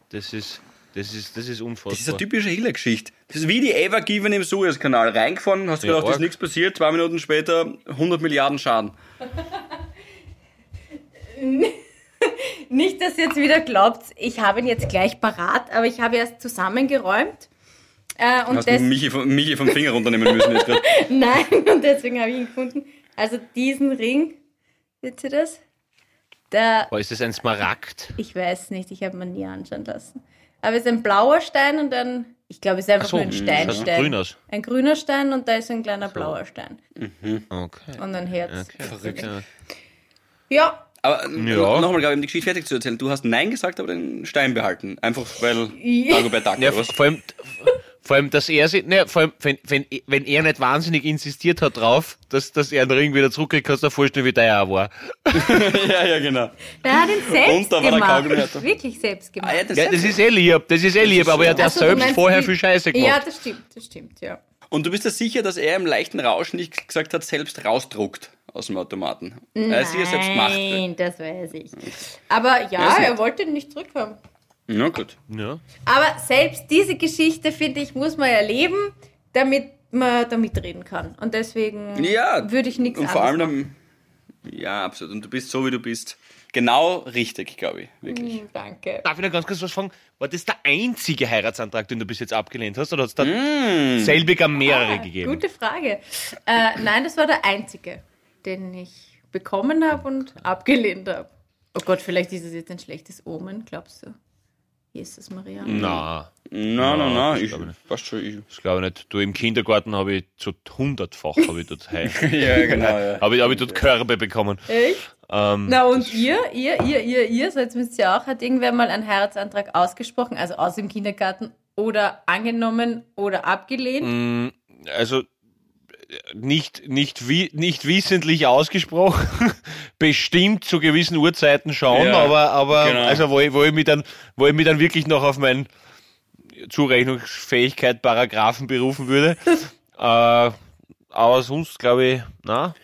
[0.09, 0.61] Das ist,
[0.95, 1.91] das ist, das ist unfassbar.
[1.91, 3.11] Das ist eine typische Hiller-Geschichte.
[3.27, 5.09] Das ist wie die Ever Given im Suezkanal.
[5.09, 6.21] Reingefahren, hast Ja, gedacht, ist arg.
[6.21, 8.91] nichts passiert, zwei Minuten später 100 Milliarden Schaden.
[12.69, 16.15] Nicht, dass ihr jetzt wieder glaubt, ich habe ihn jetzt gleich parat, aber ich habe
[16.17, 17.49] erst zusammengeräumt.
[18.17, 20.81] Äh, und Hast du das, Michi, vom- Michi vom Finger runternehmen müssen jetzt gerade.
[21.09, 22.85] nein, und deswegen habe ich ihn gefunden.
[23.15, 24.33] Also diesen Ring,
[25.01, 25.59] seht ihr das?
[26.51, 28.13] Der, Aber ist das ein Smaragd?
[28.17, 30.23] ich weiß nicht, ich habe mir nie anschauen lassen.
[30.65, 33.17] Aber es ist ein blauer Stein und ein, ich glaube, es ist einfach Ach so,
[33.17, 33.85] nur ein das Steinstein.
[33.87, 34.37] schaut grün aus.
[34.49, 36.79] Ein grüner Stein und da ist ein kleiner blauer Stein.
[37.49, 37.99] Okay.
[38.01, 38.67] Und ein Herz.
[38.79, 39.27] Verrückt.
[40.49, 40.85] Ja.
[41.01, 41.79] Aber Ja.
[41.81, 42.97] nochmal, glaube ich, um die Geschichte fertig zu erzählen.
[42.97, 44.97] Du hast Nein gesagt, aber den Stein behalten.
[45.01, 46.15] Einfach weil Ja.
[46.17, 46.87] Dagobert Duck, Ja, oder was?
[46.91, 47.21] vor allem,
[48.05, 51.63] vor allem, dass er sich, ne, vor allem, wenn, wenn, wenn er nicht wahnsinnig insistiert
[51.63, 54.61] hat drauf, dass, dass er den Ring wieder zurückkriegt, kannst du dir vorstellen, wie der
[54.61, 54.89] auch war.
[55.89, 56.51] ja, ja, genau.
[56.83, 58.63] der hat ihn selbst Und gemacht.
[58.63, 59.51] Wirklich selbst gemacht.
[59.51, 61.59] Ah, ja, das Ja, das ist eh lieb, das ist eh lieb, aber er hat
[61.59, 63.09] ja selbst vorher viel Scheiße gemacht.
[63.09, 64.39] Ja, das stimmt, das stimmt, ja.
[64.69, 68.29] Und du bist dir sicher, dass er im leichten Rausch nicht gesagt hat, selbst rausdruckt
[68.53, 69.35] aus dem Automaten?
[69.55, 70.53] Er ist sicher selbst gemacht.
[70.53, 71.71] Nein, das weiß ich.
[72.29, 74.17] Aber ja, Ja, er wollte ihn nicht zurückhaben.
[74.67, 75.17] Na gut.
[75.29, 75.59] Ja.
[75.85, 78.75] Aber selbst diese Geschichte, finde ich, muss man erleben,
[79.33, 81.15] damit man da mitreden kann.
[81.21, 82.51] Und deswegen Ja.
[82.51, 83.75] würde ich nichts Und vor allem, dann,
[84.51, 85.13] ja, absolut.
[85.15, 86.17] Und du bist so, wie du bist.
[86.51, 87.89] Genau richtig, glaube ich.
[88.01, 88.35] Wirklich.
[88.35, 88.49] machen.
[88.53, 89.01] Danke.
[89.03, 89.91] Darf ich noch ganz kurz was fragen?
[90.19, 93.25] War das der einzige Heiratsantrag, den du bis jetzt abgelehnt hast, oder hat es da
[94.03, 95.33] selbiger mehrere Ah, gegeben?
[95.33, 95.99] Gute Frage.
[96.45, 98.01] Äh, nein, das war der einzige,
[98.45, 101.29] den ich bekommen habe und abgelehnt habe.
[101.77, 104.13] Oh Gott, vielleicht ist es jetzt ein schlechtes Omen, glaubst du?
[104.95, 105.63] Jesus Maria.
[105.65, 107.87] Na, Nein, Ja, nein, nein, das ich, glaub ich nicht.
[107.87, 108.25] passt schon.
[108.25, 109.05] Ich, das glaube ich nicht.
[109.13, 113.17] Du, im Kindergarten habe ich zu hundertfach, habe ich dort, heu- ja, genau, ja.
[113.21, 114.57] habe ich, habe ich dort Körbe bekommen.
[114.67, 115.15] Echt?
[115.29, 118.71] Ähm, Na und ihr, ihr, ihr, ihr, ihr, so jetzt müsst ihr auch, hat irgendwer
[118.71, 124.05] mal einen Heiratsantrag ausgesprochen, also aus dem Kindergarten oder angenommen oder abgelehnt?
[124.07, 124.49] Mm,
[124.97, 125.23] Also
[126.33, 127.21] nicht, nicht,
[127.53, 129.51] nicht wissentlich ausgesprochen,
[129.99, 133.05] bestimmt zu gewissen Uhrzeiten schon, Ja, aber, aber genau.
[133.05, 134.03] also wo ich, wo, ich mich dann,
[134.35, 135.65] wo ich mich dann wirklich noch auf meine
[136.69, 139.37] Zurechnungsfähigkeit Paragraphen berufen würde.
[139.97, 140.51] äh,
[141.09, 142.75] aber sonst glaube ich, na,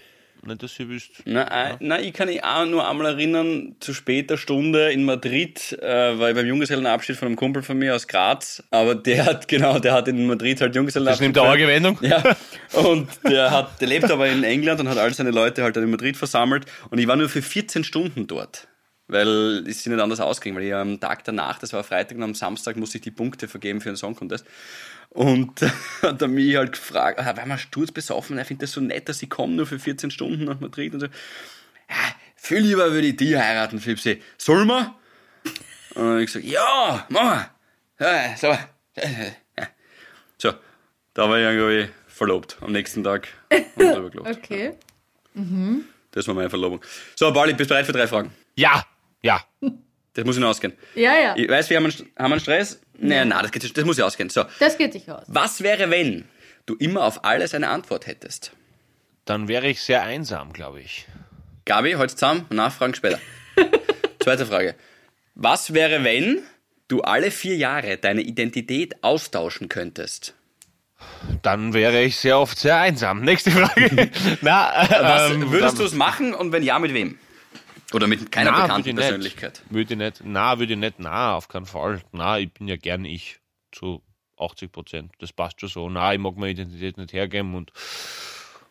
[0.48, 1.12] nicht, dass ihr wisst.
[1.26, 5.78] Na, äh, na, ich kann mich auch nur einmal erinnern, zu später Stunde in Madrid,
[5.82, 9.48] äh, war ich beim Junggesellenabschied von einem Kumpel von mir aus Graz, aber der hat,
[9.48, 11.22] genau, der hat in Madrid halt Das Junggesellenabschied.
[11.22, 11.98] nimmt eine Wendung.
[12.02, 12.24] Ja,
[12.74, 15.84] und der hat, der lebt aber in England und hat all seine Leute halt dann
[15.84, 18.68] in Madrid versammelt und ich war nur für 14 Stunden dort.
[19.08, 22.24] Weil es sich nicht anders ausging, weil ich am Tag danach, das war Freitag und
[22.24, 24.46] am Samstag musste ich die Punkte vergeben für einen Song Contest.
[25.14, 25.62] Und
[26.01, 29.22] hat er mich halt gefragt, ah, war mal sturzbesoffen, er findet das so nett, dass
[29.22, 31.05] ich komme nur für 14 Stunden nach Madrid und so.
[31.07, 34.22] Ja, viel lieber würde ich die heiraten, Flipsi.
[34.38, 34.95] Soll man?
[35.95, 37.49] Und ich gesagt, ja, Mama.
[37.99, 38.47] Ja, so.
[38.47, 39.68] Ja.
[40.38, 40.53] So,
[41.14, 43.28] da war ich irgendwie verlobt am nächsten Tag.
[43.76, 44.30] Und drüber gelobt.
[44.30, 44.74] Okay.
[46.12, 46.82] Das war meine Verlobung.
[47.16, 48.32] So, Pauli, bist du bereit für drei Fragen?
[48.55, 48.86] Ja,
[49.22, 49.43] ja.
[50.14, 50.74] Das muss ich noch ausgehen.
[50.95, 51.36] Ja, ja.
[51.38, 52.82] Ich weiß, wir haben einen, haben wir einen Stress?
[52.97, 54.30] Nein, nein, das, geht, das muss ich ausgehen.
[54.30, 55.24] So, Das geht sich aus.
[55.28, 56.26] was wäre, wenn
[56.66, 58.51] du immer auf alles eine Antwort hättest?
[59.26, 61.07] Dann wäre ich sehr einsam, glaube ich.
[61.66, 63.20] Gabi, heute zusammen, Nachfragen später.
[64.20, 64.76] Zweite Frage.
[65.36, 66.41] Was wäre, wenn
[66.88, 70.34] du alle vier Jahre deine Identität austauschen könntest?
[71.41, 73.22] Dann wäre ich sehr oft sehr einsam.
[73.22, 74.12] Nächste Frage.
[74.41, 77.18] Na, Was, ähm, würdest dann- du es machen und wenn ja, mit wem?
[77.94, 79.04] Oder mit keiner Na, bekannten ich nicht.
[79.04, 79.62] Persönlichkeit?
[79.70, 80.22] Würde ich nicht.
[80.24, 80.96] Na, würde ich nicht.
[81.00, 82.02] Na, auf keinen Fall.
[82.12, 83.39] Na, ich bin ja gern ich.
[83.72, 84.02] Zu
[84.38, 85.12] 80 Prozent.
[85.20, 85.89] Das passt schon so.
[85.89, 87.72] Na, ich mag meine Identität nicht hergeben und,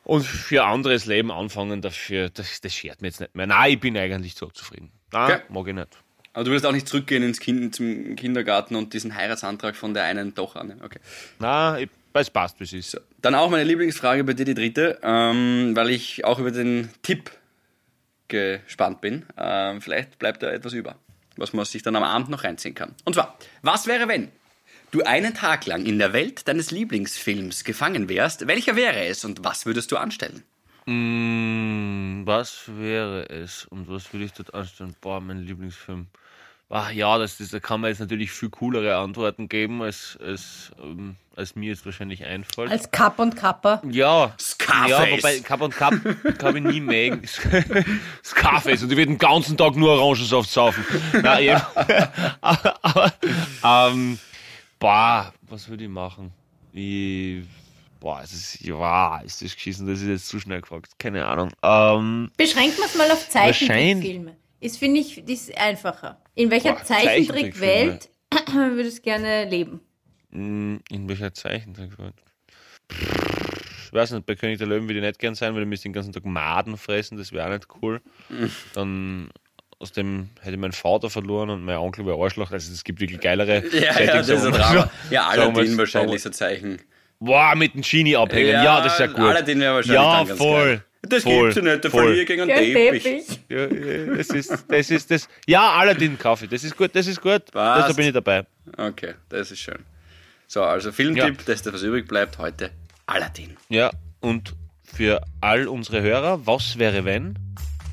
[0.05, 3.47] und für anderes Leben anfangen dafür, das, das schert mir jetzt nicht mehr.
[3.47, 4.91] Na, ich bin eigentlich so zufrieden.
[5.13, 5.41] Na, Okay.
[5.49, 5.99] mag ich nicht.
[6.33, 10.05] Aber du würdest auch nicht zurückgehen ins kind, zum Kindergarten und diesen Heiratsantrag von der
[10.05, 10.81] einen doch annehmen.
[10.83, 11.01] Okay.
[11.41, 13.01] Na, ich, es passt, wie es ist.
[13.21, 17.31] Dann auch meine Lieblingsfrage bei dir, die dritte, ähm, weil ich auch über den Tipp
[18.31, 19.27] gespannt bin.
[19.37, 20.97] Ähm, vielleicht bleibt da etwas über,
[21.37, 22.95] was man sich dann am Abend noch reinziehen kann.
[23.05, 24.31] Und zwar, was wäre, wenn
[24.91, 28.47] du einen Tag lang in der Welt deines Lieblingsfilms gefangen wärst?
[28.47, 30.43] Welcher wäre es und was würdest du anstellen?
[30.87, 34.97] Mm, was wäre es und was würde ich dort anstellen?
[35.01, 36.07] Boah, mein Lieblingsfilm.
[36.73, 40.71] Ach ja, das, das, da kann man jetzt natürlich viel coolere Antworten geben, als, als,
[40.81, 42.71] ähm, als mir jetzt wahrscheinlich einfällt.
[42.71, 43.83] Als Kapp und Kapper.
[43.91, 44.89] Ja, Scarface.
[44.91, 45.95] ja, wobei Cup und Cup
[46.41, 47.23] habe ich nie mögen.
[48.25, 50.85] Scarface und die wird den ganzen Tag nur Orangensaft saufen.
[51.21, 51.61] Na, eben.
[52.41, 53.13] aber,
[53.65, 54.19] ähm,
[54.79, 56.31] boah, was würde ich machen?
[56.73, 57.43] Ich,
[57.99, 60.93] boah, es ist, ja, ist das geschissen, das ist jetzt zu schnell gefragt.
[61.01, 61.51] Keine Ahnung.
[61.65, 64.37] Ähm, Beschränkt man es mal auf Wahrscheinlich- Zeichentrickfilme.
[64.61, 66.21] Ist, finde ich, das ist einfacher.
[66.35, 68.11] In welcher Boah, Zeichentrickwelt
[68.53, 69.81] würdest du gerne leben?
[70.31, 71.91] Mm, In welcher Zeichentrick?
[72.91, 75.89] Ich weiß nicht, bei König der Löwen würde ich nicht gern sein, weil ich müsste
[75.89, 78.01] den ganzen Tag Maden fressen, das wäre auch nicht cool.
[78.75, 79.31] Dann
[79.79, 82.51] aus dem hätte ich meinen Vater verloren und mein Onkel wäre Arschloch.
[82.51, 84.91] Also es gibt wirklich geilere Ja, ja, das ist ein Drama.
[85.11, 86.81] Ja, Aladdin wahrscheinlich so Zeichen.
[87.19, 88.51] Boah, mit dem Genie abhängen.
[88.51, 89.21] Ja, das ist ja gut.
[89.21, 90.85] Aladdin wäre wahrscheinlich Ja, dann ganz voll.
[91.03, 92.05] Das voll, gibt's ja nicht, der voll.
[92.05, 93.03] verliert gegen einen Teppich.
[93.03, 93.41] Teppich.
[93.49, 95.29] Ja, ja, das ist, das ist das.
[95.47, 96.51] Ja, Aladdin kaufe ich.
[96.51, 97.43] Das ist gut, das ist gut.
[97.53, 98.45] Das, da bin ich dabei.
[98.77, 99.79] Okay, das ist schön.
[100.47, 102.71] So, also Filmtipp, das ist was übrig bleibt heute.
[103.07, 103.57] Aladdin.
[103.69, 103.91] Ja,
[104.21, 107.39] und für all unsere Hörer, was wäre, wenn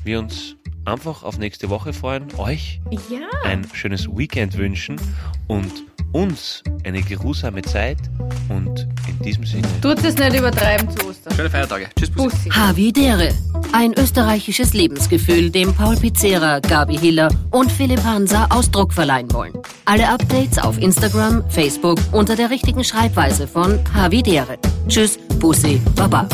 [0.04, 0.56] wir uns
[0.86, 3.20] einfach auf nächste Woche freuen, euch Ja.
[3.44, 5.00] ein schönes Weekend wünschen
[5.48, 5.72] und
[6.14, 8.00] uns eine geruhsame Zeit
[8.50, 8.88] und
[9.18, 9.68] in diesem Sinne.
[9.82, 11.36] Tut es nicht übertreiben zu Ostern.
[11.36, 11.88] Schöne Feiertage.
[11.98, 12.38] Tschüss, Bussi.
[12.38, 12.50] Bussi.
[12.50, 13.30] Havidere.
[13.74, 19.54] Ein österreichisches Lebensgefühl, dem Paul Pizzera, Gabi Hiller und Philipp Hansa Ausdruck verleihen wollen.
[19.86, 24.58] Alle Updates auf Instagram, Facebook unter der richtigen Schreibweise von Havidere.
[24.88, 26.28] Tschüss, Bussi, Baba.